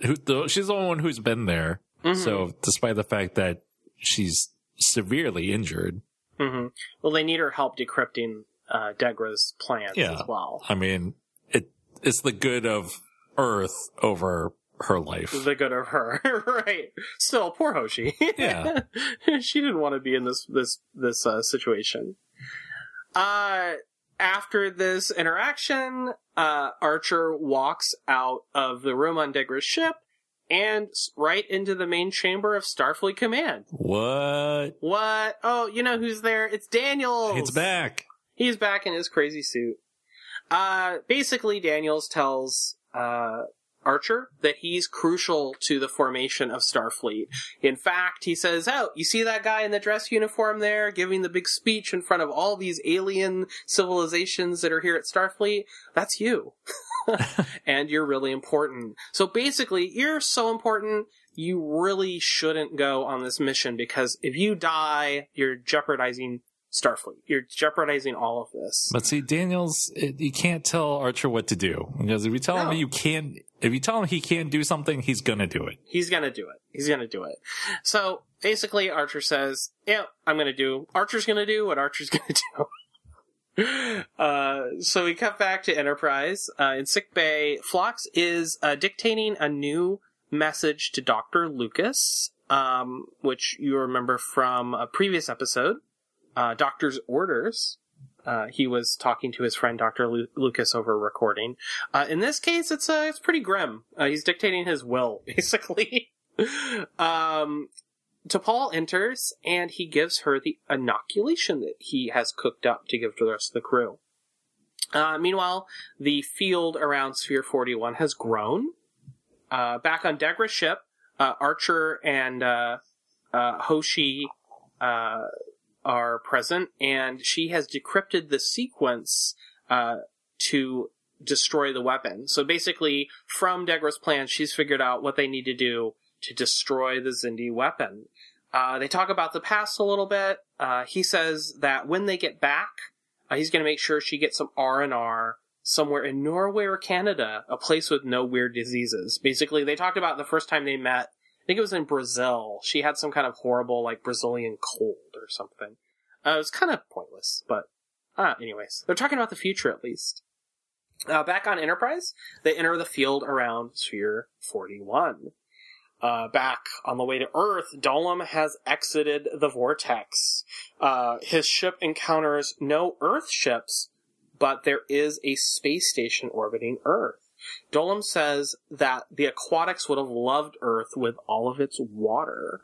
[0.00, 1.80] Who, the, she's the only one who's been there.
[2.04, 2.16] Mhm.
[2.16, 3.62] So, despite the fact that
[3.96, 6.02] she's severely injured,
[6.38, 6.66] hmm
[7.00, 10.14] Well, they need her help decrypting uh, Degra's plans Yeah.
[10.14, 10.62] as well.
[10.68, 11.14] I mean,
[11.50, 11.70] it
[12.02, 13.00] it's the good of
[13.38, 15.30] Earth over her life.
[15.44, 16.20] The good of her,
[16.66, 16.92] right?
[17.18, 18.16] Still, poor Hoshi.
[18.36, 18.80] Yeah.
[19.40, 22.16] she didn't want to be in this this this uh, situation.
[23.14, 23.74] Uh,
[24.18, 29.96] after this interaction, uh, Archer walks out of the room on Degra's ship
[30.50, 33.64] and right into the main chamber of Starfleet Command.
[33.70, 34.76] What?
[34.80, 35.36] What?
[35.42, 36.46] Oh, you know who's there?
[36.46, 37.36] It's Daniels.
[37.36, 38.06] It's back.
[38.34, 39.76] He's back in his crazy suit.
[40.50, 43.44] Uh, basically, Daniels tells uh,
[43.84, 47.26] Archer that he's crucial to the formation of Starfleet.
[47.60, 51.22] In fact, he says, "Oh, you see that guy in the dress uniform there, giving
[51.22, 55.64] the big speech in front of all these alien civilizations that are here at Starfleet?
[55.94, 56.52] That's you,
[57.66, 58.96] and you're really important.
[59.12, 64.54] So basically, you're so important." You really shouldn't go on this mission because if you
[64.54, 66.42] die, you're jeopardizing
[66.74, 67.18] Starfleet.
[67.26, 68.90] You're jeopardizing all of this.
[68.92, 72.56] But see, Daniels, it, you can't tell Archer what to do because if you tell
[72.56, 72.70] No.
[72.70, 75.78] him you can't, if you tell him he can't do something, he's gonna do it.
[75.86, 76.60] He's gonna do it.
[76.72, 77.36] He's gonna do it.
[77.84, 80.88] So basically, Archer says, "Yeah, I'm gonna do.
[80.94, 82.34] Archer's gonna do what Archer's gonna
[83.56, 87.58] do." uh, so we cut back to Enterprise uh, in sick bay.
[87.62, 94.74] Phlox is uh, dictating a new message to Doctor Lucas, um, which you remember from
[94.74, 95.76] a previous episode.
[96.36, 97.78] Uh, Doctor's orders.
[98.26, 100.08] Uh, he was talking to his friend Dr.
[100.08, 101.56] Lu- Lucas over recording.
[101.92, 103.84] Uh, in this case, it's uh, it's pretty grim.
[103.98, 106.10] Uh, he's dictating his will, basically.
[106.98, 107.68] um,
[108.28, 113.16] T'Pol enters and he gives her the inoculation that he has cooked up to give
[113.16, 113.98] to the rest of the crew.
[114.92, 115.66] Uh, meanwhile,
[115.98, 118.68] the field around Sphere 41 has grown.
[119.50, 120.78] Uh, back on Degra's ship,
[121.20, 122.78] uh, Archer and uh,
[123.32, 124.26] uh, Hoshi
[124.80, 125.22] uh,
[125.84, 129.34] are present, and she has decrypted the sequence
[129.68, 129.98] uh,
[130.38, 130.90] to
[131.22, 132.28] destroy the weapon.
[132.28, 137.00] So basically, from Degra's plan, she's figured out what they need to do to destroy
[137.00, 138.06] the Xindi weapon.
[138.52, 140.38] Uh, they talk about the past a little bit.
[140.60, 142.68] Uh, he says that when they get back,
[143.30, 146.64] uh, he's going to make sure she gets some R and R somewhere in Norway
[146.64, 149.18] or Canada, a place with no weird diseases.
[149.18, 151.08] Basically, they talked about the first time they met.
[151.44, 152.60] I think it was in Brazil.
[152.62, 155.76] She had some kind of horrible, like Brazilian cold or something.
[156.24, 157.64] Uh, it was kind of pointless, but
[158.16, 160.22] uh, anyways, they're talking about the future at least.
[161.06, 165.32] Uh, back on Enterprise, they enter the field around Sphere 41.
[166.00, 170.44] Uh, back on the way to Earth, Dolim has exited the vortex.
[170.80, 173.90] Uh, his ship encounters no Earth ships,
[174.38, 177.23] but there is a space station orbiting Earth.
[177.72, 182.60] Dolim says that the aquatics would have loved Earth with all of its water.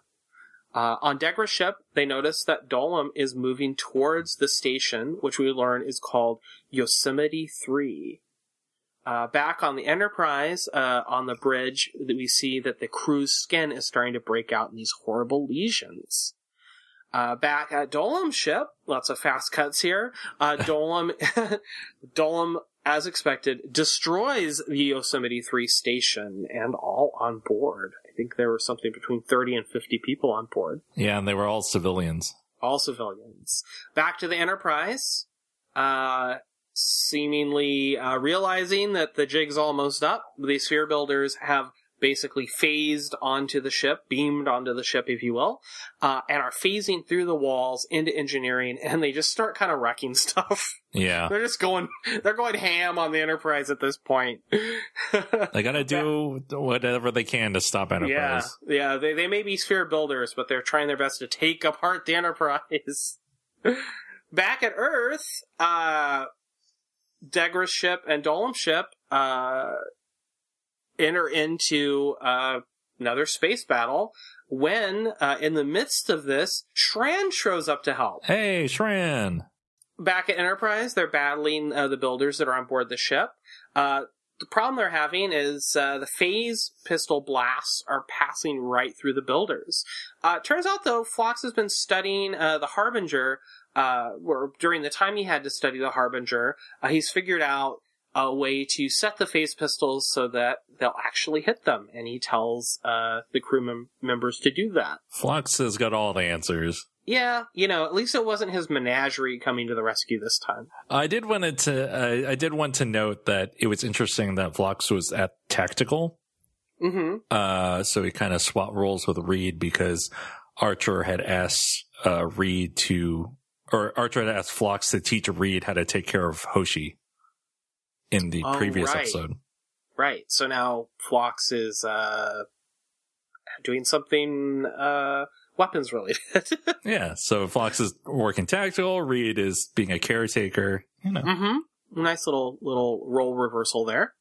[0.72, 5.50] Uh, on Degra's ship, they notice that Dolim is moving towards the station, which we
[5.50, 6.38] learn is called
[6.70, 8.20] Yosemite 3.
[9.04, 13.72] Uh, back on the Enterprise, uh, on the bridge, we see that the crew's skin
[13.72, 16.34] is starting to break out in these horrible lesions.
[17.12, 20.12] Uh, back at Dolim's ship, lots of fast cuts here.
[20.38, 21.12] Uh, Dolim,
[22.14, 22.56] Dolim,
[22.96, 27.92] as expected, destroys the Yosemite 3 station and all on board.
[28.08, 31.34] I think there were something between 30 and 50 people on board Yeah, and they
[31.34, 32.34] were all civilians.
[32.60, 33.62] all civilians.
[33.94, 35.26] Back to the Enterprise,
[35.74, 36.36] uh,
[36.74, 40.24] seemingly uh, realizing that the jig's almost up.
[40.38, 41.70] The sphere builders have
[42.00, 45.60] basically phased onto the ship, beamed onto the ship, if you will,
[46.00, 49.78] uh, and are phasing through the walls into engineering, and they just start kind of
[49.78, 50.74] wrecking stuff.
[50.92, 51.28] Yeah.
[51.28, 51.88] they're just going,
[52.24, 54.40] they're going ham on the Enterprise at this point.
[55.52, 58.56] They gotta do whatever they can to stop Enterprise.
[58.66, 58.74] yeah.
[58.92, 62.06] yeah, They they may be sphere builders, but they're trying their best to take apart
[62.06, 63.18] the Enterprise.
[64.32, 66.26] Back at Earth, uh,
[67.28, 69.72] Degra's ship and Dolim's ship uh,
[71.00, 72.60] enter into uh,
[72.98, 74.12] another space battle.
[74.48, 78.26] When, uh, in the midst of this, Shran shows up to help.
[78.26, 79.46] Hey, Shran.
[79.98, 83.30] Back at Enterprise, they're battling uh, the builders that are on board the ship.
[83.76, 84.02] Uh,
[84.40, 89.22] the problem they're having is uh, the phase pistol blasts are passing right through the
[89.22, 89.84] builders.
[90.24, 93.40] Uh, turns out, though, Phlox has been studying uh, the Harbinger.
[93.76, 97.76] Uh, or during the time he had to study the Harbinger, uh, he's figured out
[98.14, 102.18] a way to set the phase pistols so that they'll actually hit them, and he
[102.18, 104.98] tells uh, the crew mem- members to do that.
[105.08, 106.86] Phlox has got all the answers.
[107.06, 110.68] Yeah, you know, at least it wasn't his menagerie coming to the rescue this time.
[110.88, 112.26] I did wanted to.
[112.26, 116.18] Uh, I did want to note that it was interesting that Phlox was at tactical.
[116.82, 117.16] Mm-hmm.
[117.30, 120.10] Uh, so he kind of swapped roles with Reed because
[120.58, 123.36] Archer had asked uh, Reed to,
[123.72, 126.96] or Archer had asked Phlox to teach Reed how to take care of Hoshi
[128.10, 128.98] in the Oh, previous right.
[129.00, 129.34] episode.
[129.96, 130.24] Right.
[130.28, 132.44] So now Phlox is uh,
[133.62, 136.20] doing something uh, weapons related.
[136.84, 137.14] Yeah.
[137.14, 139.02] So Phlox is working tactical.
[139.02, 140.84] Reed is being a caretaker.
[141.04, 141.22] You know.
[141.22, 142.02] mm-hmm.
[142.02, 144.14] Nice little little role reversal there.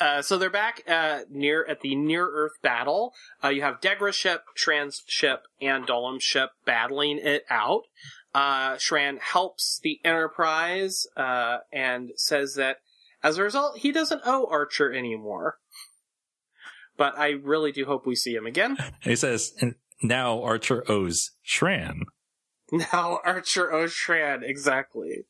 [0.00, 3.12] Uh, so they're back uh, near at the near Earth battle.
[3.44, 7.82] Uh, you have Degra's ship, Shran's ship, and Dolim's ship battling it out.
[8.34, 12.78] Uh, Shran helps the Enterprise uh, and says that
[13.22, 15.58] as a result, he doesn't owe Archer anymore.
[16.96, 18.76] But I really do hope we see him again.
[19.02, 22.02] He says, and now Archer owes Shran.
[22.70, 25.24] Now Archer owes Shran, exactly.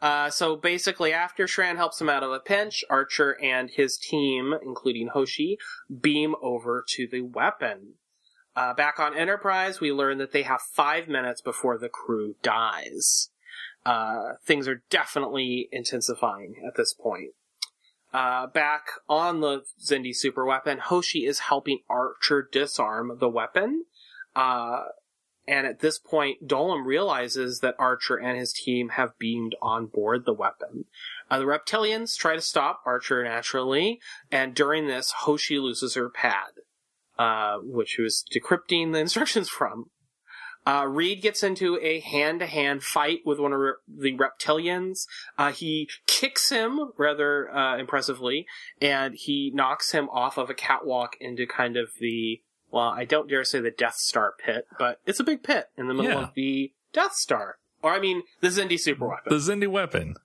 [0.00, 4.54] Uh, so basically, after Shran helps him out of a pinch, Archer and his team,
[4.64, 5.58] including Hoshi,
[6.00, 7.94] beam over to the weapon.
[8.56, 13.30] Uh, back on Enterprise, we learn that they have five minutes before the crew dies.
[13.84, 17.30] Uh, things are definitely intensifying at this point.
[18.12, 23.86] Uh, back on the Xindi superweapon, Hoshi is helping Archer disarm the weapon.
[24.36, 24.84] Uh,
[25.46, 30.24] and at this point, Dolim realizes that Archer and his team have beamed on board
[30.24, 30.84] the weapon.
[31.30, 36.53] Uh, the reptilians try to stop Archer naturally, and during this, Hoshi loses her pad,
[37.18, 39.90] uh, which he was decrypting the instructions from.
[40.66, 45.06] Uh, Reed gets into a hand-to-hand fight with one of re- the reptilians.
[45.36, 48.46] Uh, he kicks him rather uh, impressively,
[48.80, 53.28] and he knocks him off of a catwalk into kind of the well, I don't
[53.28, 56.22] dare say the Death Star pit, but it's a big pit in the middle Yeah.
[56.28, 57.58] of the Death Star.
[57.82, 59.32] Or, I mean, the Xindi super weapon.
[59.32, 60.16] The Xindi weapon.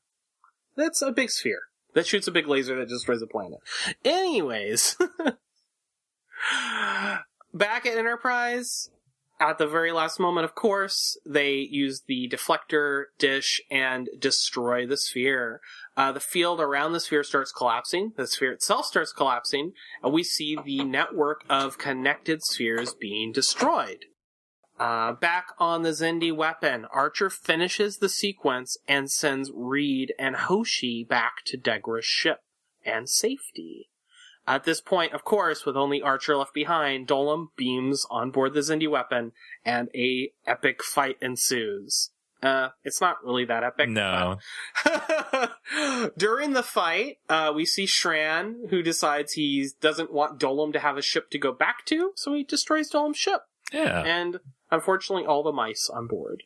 [0.75, 3.60] That's a big sphere that shoots a big laser that destroys a planet.
[4.06, 4.97] Anyways,
[7.54, 8.89] back at Enterprise,
[9.39, 14.97] at the very last moment, of course, they use the deflector dish and destroy the
[14.97, 15.62] sphere.
[15.95, 18.12] Uh, the field around the sphere starts collapsing.
[18.17, 19.71] The sphere itself starts collapsing,
[20.04, 24.06] and we see the network of connected spheres being destroyed.
[24.78, 31.06] Uh, back on the Xindi weapon, Archer finishes the sequence and sends Reed and Hoshi
[31.08, 32.39] back to Degra's ship
[32.86, 33.88] and safety.
[34.49, 38.62] At this point, of course, with only Archer left behind, Dolim beams on board the
[38.62, 39.31] Xindi weapon
[39.63, 42.09] and a epic fight ensues.
[42.41, 43.89] Uh, it's not really that epic.
[43.89, 44.38] No.
[46.17, 50.97] During the fight, uh, we see Shran, who decides he doesn't want Dolim to have
[50.97, 54.01] a ship to go back to, so he destroys Dolim's ship Yeah.
[54.03, 54.39] and
[54.71, 56.43] unfortunately all the mice on board.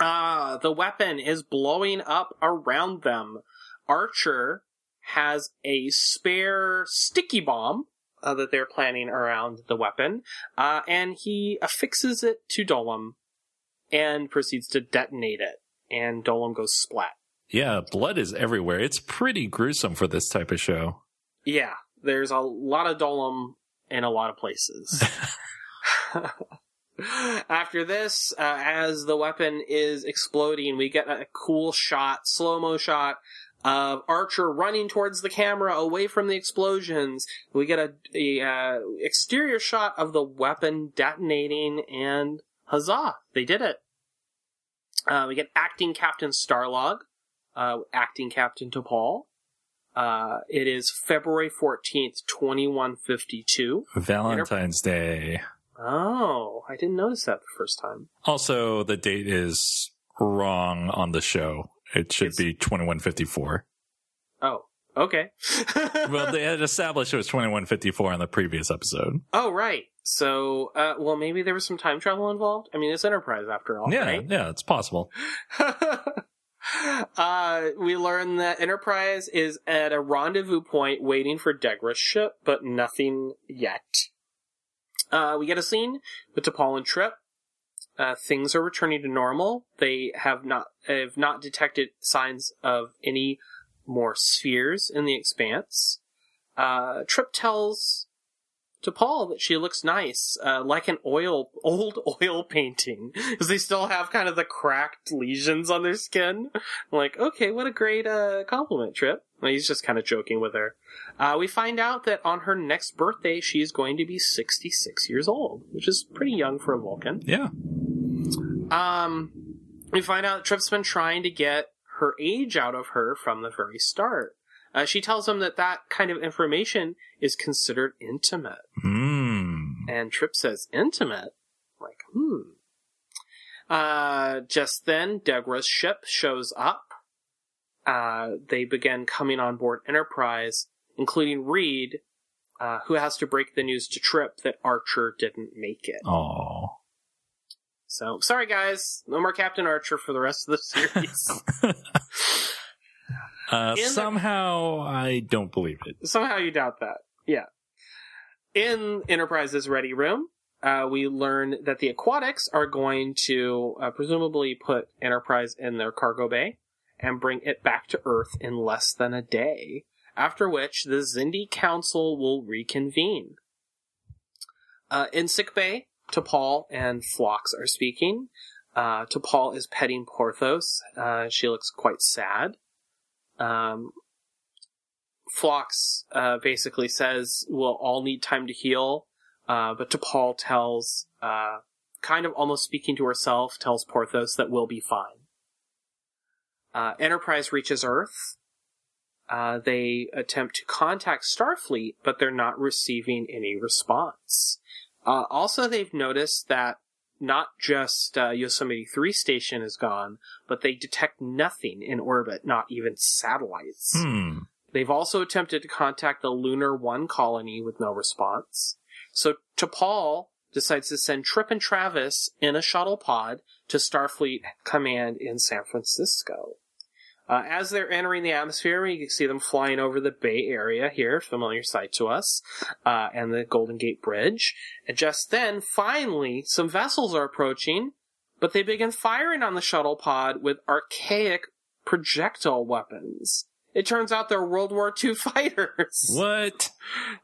[0.00, 3.40] Uh, the weapon is blowing up around them.
[3.86, 4.62] Archer
[5.14, 7.84] has a spare sticky bomb
[8.22, 10.22] uh, that they're planning around the weapon,
[10.58, 13.12] uh, and he affixes it to Dolim
[13.90, 15.56] and proceeds to detonate it.
[15.90, 17.12] And Dolim goes splat.
[17.50, 17.80] Yeah.
[17.90, 18.78] Blood is everywhere.
[18.78, 21.02] It's pretty gruesome for this type of show.
[21.44, 23.54] Yeah, there's a lot of Dolim
[23.90, 25.02] in a lot of places.
[27.48, 32.76] After this, uh, as the weapon is exploding, we get a cool shot, slow mo
[32.76, 33.16] shot
[33.64, 37.26] of Archer running towards the camera away from the explosions.
[37.52, 43.60] We get a, a uh, exterior shot of the weapon detonating, and huzzah, they did
[43.60, 43.76] it.
[45.06, 46.98] Uh, we get acting Captain Starlog,
[47.56, 49.22] uh, acting Captain T'Pol.
[49.94, 53.86] Uh, it is February 14th, 2152.
[53.96, 55.40] Valentine's Day.
[55.78, 58.08] Oh, I didn't notice that the first time.
[58.24, 61.70] Also, the date is wrong on the show.
[61.94, 63.64] It should It's- be 2154.
[64.42, 64.64] Oh,
[64.96, 65.30] okay.
[66.08, 69.20] well, they had established it was 2154 on the previous episode.
[69.32, 69.84] oh, right.
[70.02, 72.68] So, uh, well, maybe there was some time travel involved.
[72.74, 74.26] I mean, it's Enterprise after all, yeah, right?
[74.28, 75.10] yeah, it's possible.
[77.16, 82.64] uh, we learn that Enterprise is at a rendezvous point waiting for Degra's ship, but
[82.64, 83.82] nothing yet.
[85.12, 86.00] Uh, we get a scene
[86.34, 87.14] with T'Pol and Trip.
[88.00, 89.66] Uh, things are returning to normal.
[89.76, 93.38] They have not have not detected signs of any
[93.86, 96.00] more spheres in the expanse.
[96.56, 98.06] Uh, Trip tells
[98.82, 103.88] T'Pol that she looks nice, uh, like an oil, old oil painting, because they still
[103.88, 106.48] have kind of the cracked lesions on their skin.
[106.54, 109.24] I'm like, okay, what a great uh, compliment, Trip.
[109.42, 110.74] Well, he's just kind of joking with her.
[111.18, 115.28] Uh, we find out that on her next birthday, she's going to be 66 years
[115.28, 117.20] old, which is pretty young for a Vulcan.
[117.26, 117.48] Yeah.
[118.70, 119.32] Um,
[119.90, 121.66] we find out Trip's been trying to get
[121.98, 124.36] her age out of her from the very start.
[124.74, 128.60] Uh, she tells him that that kind of information is considered intimate.
[128.80, 129.88] Hmm.
[129.88, 131.34] And Trip says, intimate?
[131.80, 132.52] Like, hmm.
[133.68, 136.84] Uh, just then, Degra's ship shows up.
[137.86, 140.66] Uh, they begin coming on board Enterprise,
[140.96, 142.00] including Reed,
[142.60, 146.00] uh, who has to break the news to Trip that Archer didn't make it.
[146.04, 146.49] Oh.
[147.92, 151.30] So, sorry guys, no more Captain Archer for the rest of the series.
[153.52, 156.06] Uh, In the- somehow, I don't believe it.
[156.06, 156.98] Somehow you doubt that.
[157.26, 157.46] Yeah.
[158.54, 160.28] In Enterprise's ready room,
[160.62, 165.90] uh, we learn that the Aquatics are going to uh, presumably put Enterprise in their
[165.90, 166.58] cargo bay
[167.00, 169.82] and bring it back to Earth in less than a day.
[170.16, 173.34] After which, the Xindi Council will reconvene.
[174.92, 178.28] Uh, in sickbay, T'Pol and Phlox are speaking.
[178.74, 180.80] Uh, T'Pol is petting Porthos.
[180.96, 182.56] Uh, she looks quite sad.
[183.38, 183.92] Um,
[186.12, 189.06] uh, basically says we'll all need time to heal,
[189.48, 191.58] uh, but T'Pol tells, uh,
[192.02, 195.20] kind of almost speaking to herself, tells Porthos that we'll be fine.
[196.74, 198.36] Uh, Enterprise reaches Earth.
[199.28, 204.58] Uh, they attempt to contact Starfleet, but they're not receiving any response.
[205.06, 206.76] Uh, also, they've noticed that
[207.20, 212.64] not just uh, Yosemite 3 station is gone, but they detect nothing in orbit, not
[212.70, 213.94] even satellites.
[213.96, 214.38] Hmm.
[214.72, 218.76] They've also attempted to contact the Lunar 1 colony with no response.
[219.12, 225.16] So T'Pol decides to send Trip and Travis in a shuttle pod to Starfleet Command
[225.20, 226.56] in San Francisco.
[227.30, 230.90] Uh, as they're entering the atmosphere, you can see them flying over the Bay Area
[230.92, 232.42] here, familiar sight to us,
[232.84, 234.52] uh, and the Golden Gate Bridge.
[234.88, 237.92] And just then, finally, some vessels are approaching,
[238.40, 241.42] but they begin firing on the shuttle pod with archaic
[241.84, 243.46] projectile weapons.
[243.74, 246.10] It turns out they're World War II fighters.
[246.12, 246.70] What?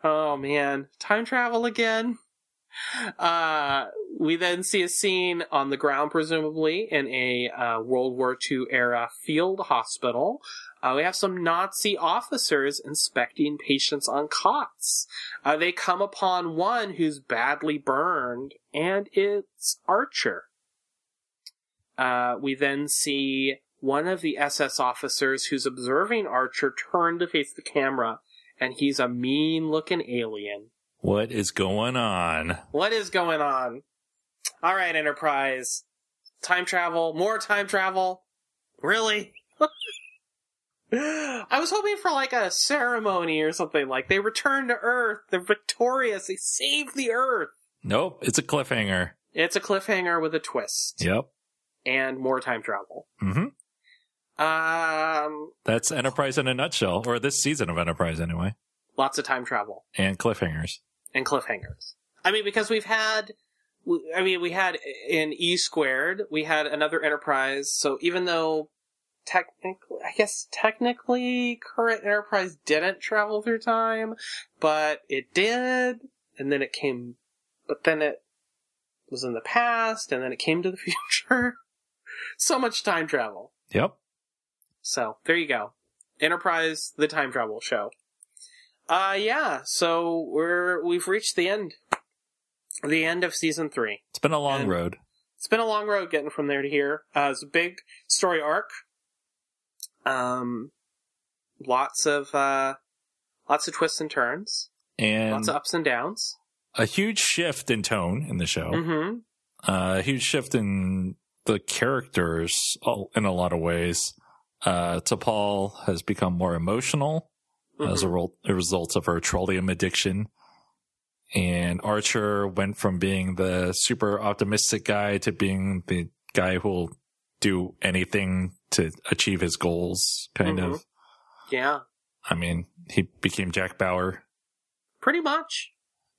[0.04, 2.18] Oh man, time travel again.
[3.18, 3.86] Uh,
[4.18, 8.64] we then see a scene on the ground, presumably in a uh, World War II
[8.70, 10.40] era field hospital.
[10.82, 15.06] Uh, we have some Nazi officers inspecting patients on cots.
[15.44, 20.44] Uh, they come upon one who's badly burned, and it's Archer.
[21.98, 27.52] Uh, we then see one of the SS officers who's observing Archer turn to face
[27.52, 28.20] the camera,
[28.60, 30.70] and he's a mean looking alien.
[31.06, 32.58] What is going on?
[32.72, 33.82] What is going on?
[34.60, 35.84] All right, Enterprise.
[36.42, 38.24] Time travel, more time travel.
[38.82, 39.32] Really?
[40.92, 45.38] I was hoping for like a ceremony or something like they return to Earth, they're
[45.38, 47.50] victorious, they save the Earth.
[47.84, 49.10] Nope, it's a cliffhanger.
[49.32, 51.26] It's a cliffhanger with a twist Yep.
[51.86, 53.06] and more time travel.
[53.20, 53.46] hmm
[54.42, 58.56] Um, That's Enterprise in a nutshell, or this season of Enterprise anyway,
[58.98, 59.84] lots of time travel.
[59.96, 60.78] and cliffhangers.
[61.16, 61.94] And cliffhangers.
[62.24, 63.32] I mean, because we've had,
[64.14, 67.72] I mean, we had in E squared, we had another Enterprise.
[67.72, 68.68] So even though
[69.24, 74.14] technically, I guess technically, current Enterprise didn't travel through time,
[74.60, 76.00] but it did,
[76.38, 77.14] and then it came,
[77.66, 78.22] but then it
[79.08, 80.76] was in the past, and then it came to the
[81.18, 81.56] future.
[82.36, 83.52] so much time travel.
[83.72, 83.94] Yep.
[84.82, 85.72] So there you go.
[86.20, 87.90] Enterprise, the time travel show.
[88.88, 89.60] Uh, yeah.
[89.64, 91.74] So we're we've reached the end,
[92.84, 94.00] the end of season three.
[94.10, 94.96] It's been a long And- road.
[95.38, 97.02] It's been a long road getting from there to here.
[97.14, 97.76] Uh, it's a big
[98.08, 98.70] story arc.
[100.04, 100.70] Um,
[101.64, 102.74] lots of uh,
[103.48, 106.36] lots of twists and turns, And lots of ups and downs.
[106.74, 108.70] a huge shift in tone in the show.
[108.70, 109.18] Mm-hmm.
[109.70, 112.76] Uh, a huge shift in the characters
[113.14, 114.14] in a lot of ways.
[114.64, 117.30] Uh, T'Pol has become more emotional
[117.80, 120.26] as a, ro- a result of her trellium addiction.
[121.34, 126.90] And Archer went from being the super optimistic guy to being the guy who'll
[127.40, 130.74] do anything to achieve his goals, kind Mhm.
[130.74, 130.84] of.
[131.50, 131.80] Yeah,
[132.28, 134.22] I mean, he became Jack Bauer.
[135.00, 135.72] pretty much.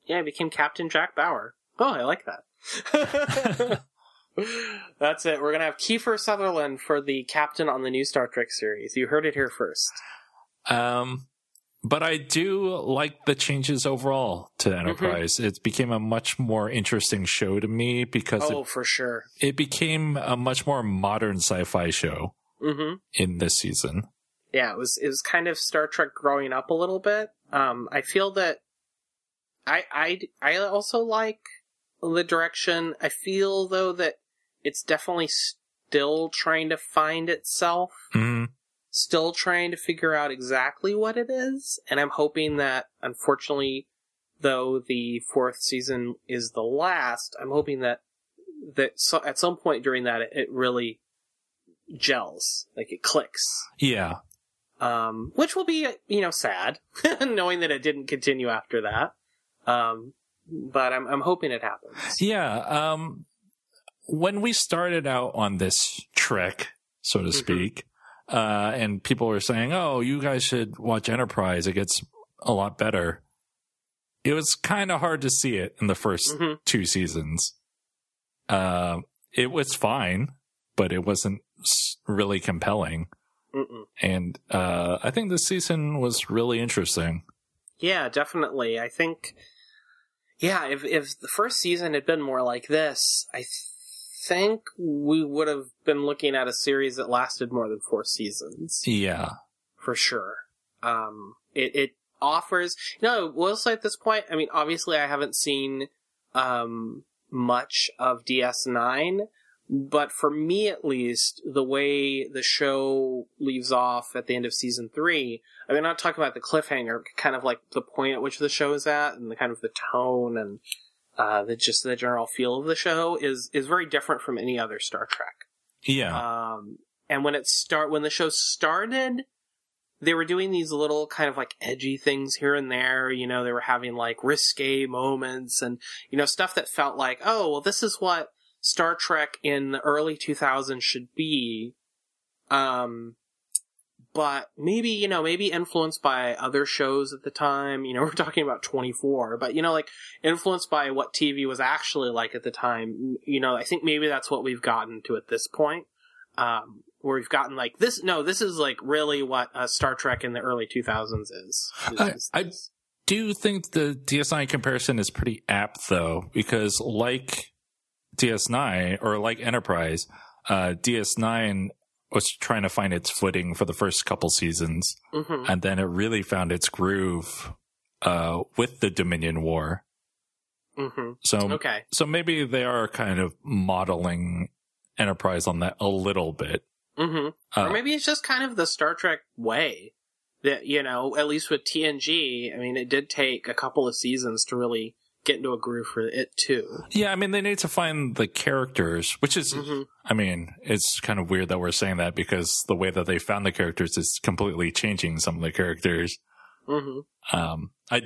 [0.06, 1.56] Yeah, he became Captain Jack Bauer.
[1.80, 3.82] Oh, I like that.
[5.00, 5.42] That's it.
[5.42, 8.96] We're gonna have Kiefer Sutherland for the captain on the new Star Trek series.
[8.96, 9.92] You heard it here first.
[10.70, 11.28] Um,
[11.88, 14.80] but I do like the changes overall to Mm-hmm.
[14.80, 15.40] Enterprise.
[15.40, 19.24] It became a much more interesting show to me because Oh, for sure.
[19.40, 24.04] it, it became a much more modern sci-fi show hmm in this season.
[24.54, 27.30] Yeah, it was it was kind of Star Trek growing up a little bit.
[27.52, 28.60] Um, I feel that
[29.66, 31.40] I I I also like
[32.02, 32.96] the direction.
[33.02, 34.16] I feel though that
[34.64, 37.92] it's definitely still trying to find itself.
[38.14, 38.48] Mhm.
[39.00, 43.88] Still trying to figure out exactly what it is, and I'm hoping that, unfortunately,
[44.42, 48.02] though the fourth season is the last, I'm hoping that
[48.76, 51.00] that so, at some point during that it, it really
[51.96, 53.44] gels, like it clicks,
[53.80, 54.16] Yeah.
[54.82, 56.80] um, which will be you know sad,
[57.22, 59.14] knowing that it didn't continue after that.
[59.66, 60.14] Um,
[60.50, 62.22] but I'm I'm hoping it happens.
[62.22, 62.60] Yeah.
[62.60, 63.26] Um,
[64.08, 66.70] when we started out on this trek,
[67.02, 67.34] so to Mhm.
[67.34, 67.84] speak,
[68.30, 72.04] uh, and people were saying, "Oh, you guys should watch Enterprise; it gets
[72.42, 73.22] a lot better."
[74.24, 76.60] It was kind of hard to see it in the 1st Mhm.
[76.66, 77.54] two seasons.
[78.50, 79.02] Uh,
[79.34, 80.30] it was fine,
[80.76, 81.42] but it wasn't
[82.08, 83.08] really compelling.
[83.54, 83.86] Mm-mm.
[84.02, 87.24] And uh, I think this season was really interesting.
[87.80, 88.80] Yeah, definitely.
[88.80, 89.34] I think,
[90.40, 93.46] yeah, if if the first season had been more like this, I
[94.28, 98.82] think we would have been looking at a series that lasted more than four seasons
[98.86, 99.30] Yeah.
[99.78, 100.36] for sure.
[100.84, 104.26] Um, it it offers, you know, we'll say at this point.
[104.32, 105.88] I mean, obviously, I haven't seen
[106.34, 109.28] um much of DS9.
[109.70, 114.54] But for me, at least, the way the show leaves off at the end of
[114.54, 118.14] season three, I mean, I'm not talking about the cliffhanger, kind of like the point
[118.14, 120.60] at which the show is at, and the kind of the tone and
[121.18, 124.60] uh, the just the general feel of the show is is very different from any
[124.60, 125.46] other Star Trek.
[125.84, 126.16] Yeah.
[126.16, 129.24] Um, and when it start when the show started,
[130.00, 133.12] they were doing these little kind of like edgy things here and there.
[133.12, 137.20] You know, they were having like risque moments and you know stuff that felt like,
[137.26, 138.30] oh, well, this is what
[138.62, 141.74] Star Trek in the early 2000s should be.
[142.50, 143.16] Um,
[144.18, 147.86] but maybe you know maybe influenced by other shows at the time.
[147.86, 149.90] You know, we're talking about 24, but you know, like
[150.24, 153.18] influenced by what TV was actually like at the time.
[153.28, 155.86] You know, I think maybe that's what we've gotten to at this point.
[156.36, 158.02] Um, where we've gotten like this.
[158.04, 161.72] No, this is like really what uh, Star Trek in the early 2000s is.
[161.98, 162.52] I- I-
[163.06, 167.46] do think the DS9 comparison is pretty apt though, because like
[168.18, 170.08] DS9 or like Enterprise,
[170.50, 171.70] uh, DS9
[172.12, 175.50] was trying to find its footing for the first couple seasons, Mhm.
[175.50, 177.54] and then it really found its groove
[178.04, 179.84] uh, with the Dominion War.
[180.78, 181.18] Mhm.
[181.24, 181.86] So, Okay.
[181.92, 184.50] so maybe they are kind of modeling
[185.00, 186.64] Enterprise on that a little bit.
[186.98, 189.94] hmm Uh, or maybe it's just kind of the Star Trek way
[190.44, 192.52] that you know, at least with TNG.
[192.54, 194.96] I mean, it did take a couple of seasons to really
[195.28, 196.66] get into a groove for it too.
[196.92, 201.02] yeah, I mean, they need to find the characters, which is hmm I mean, it's
[201.02, 203.98] kind of weird that we're saying that because the way that they found the characters
[203.98, 206.18] is completely changing some of the characters.
[206.66, 207.00] hmm
[207.34, 208.02] Um, I,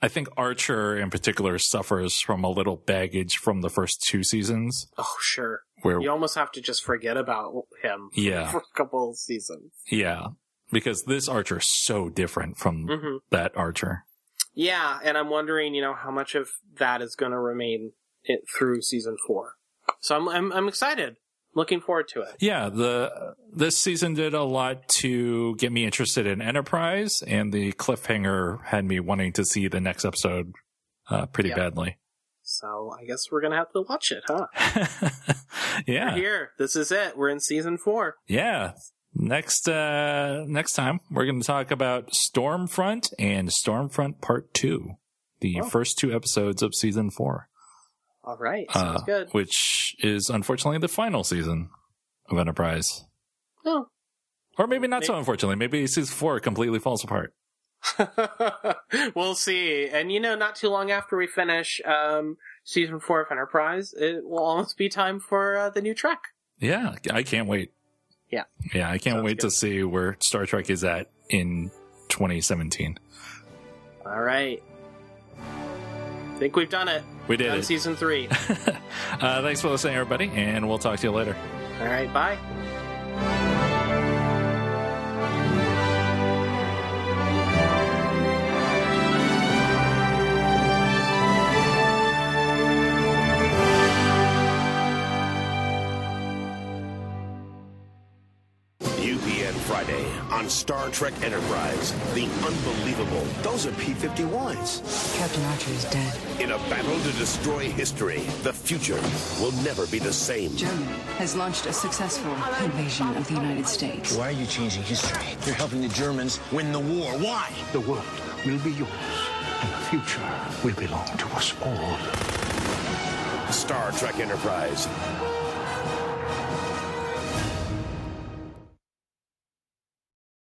[0.00, 4.86] I think Archer in particular suffers from a little baggage from the first two seasons
[4.96, 5.62] Oh, sure.
[5.82, 7.52] where, You almost have to just forget about
[7.82, 9.72] him yeah, for a couple of seasons.
[9.90, 10.28] yeah,
[10.70, 14.04] because this Archer is so different from hmm that Archer.
[14.54, 16.48] Yeah, and I'm wondering, you know, how much of
[16.78, 17.92] that is going to remain
[18.24, 19.54] it through season four.
[20.00, 21.16] So I'm, I'm I'm excited,
[21.54, 22.36] looking forward to it.
[22.40, 27.72] Yeah, the this season did a lot to get me interested in Enterprise, and the
[27.72, 30.52] cliffhanger had me wanting to see the next episode
[31.08, 31.56] uh, pretty Yeah.
[31.56, 31.96] badly.
[32.42, 34.46] So I guess we're gonna have to watch it, huh?
[35.86, 36.50] yeah, We're here.
[36.58, 37.16] This is it.
[37.16, 38.16] We're in season four.
[38.26, 38.72] yeah.
[39.14, 44.92] Next, uh, next time we're going to talk about Stormfront and Stormfront Part Two,
[45.40, 45.68] the Oh.
[45.68, 47.48] first two episodes of season four,
[48.22, 49.28] All right, sounds uh, good.
[49.32, 51.70] which is unfortunately the final season
[52.28, 53.04] of Enterprise,
[53.66, 53.88] Oh.
[54.58, 55.16] or maybe not so.
[55.18, 57.34] Unfortunately, maybe season four completely falls apart.
[59.14, 59.88] we'll see.
[59.88, 64.22] And you know, not too long after we finish um, season four of Enterprise, it
[64.24, 66.20] will almost be time for uh, the new Trek.
[66.58, 67.72] Yeah, I can't wait.
[68.30, 68.44] Yeah.
[68.74, 69.48] Yeah, I can't Sounds wait good.
[69.48, 71.70] to see where Star Trek is at in
[72.08, 72.98] 2017.
[74.06, 74.62] All right.
[76.38, 77.02] Think we've done it.
[77.28, 77.64] We did Done it.
[77.64, 78.28] season three.
[79.20, 81.36] uh, thanks for listening, everybody, and we'll talk to you later.
[81.80, 82.38] All right, bye.
[100.40, 101.92] On Star Trek Enterprise.
[102.14, 103.26] The unbelievable.
[103.42, 105.18] Those are P-51s.
[105.18, 106.16] Captain Archer is dead.
[106.40, 108.98] In a battle to destroy history, the future
[109.38, 110.56] will never be the same.
[110.56, 110.86] Germany
[111.18, 112.32] has launched a successful
[112.64, 114.16] invasion of the United States.
[114.16, 115.36] Why are you changing history?
[115.44, 117.12] You're helping the Germans win the war.
[117.18, 117.52] Why?
[117.72, 118.04] The world
[118.46, 118.88] will be yours,
[119.60, 120.30] and the future
[120.64, 121.98] will belong to us all.
[123.52, 124.88] Star Trek Enterprise.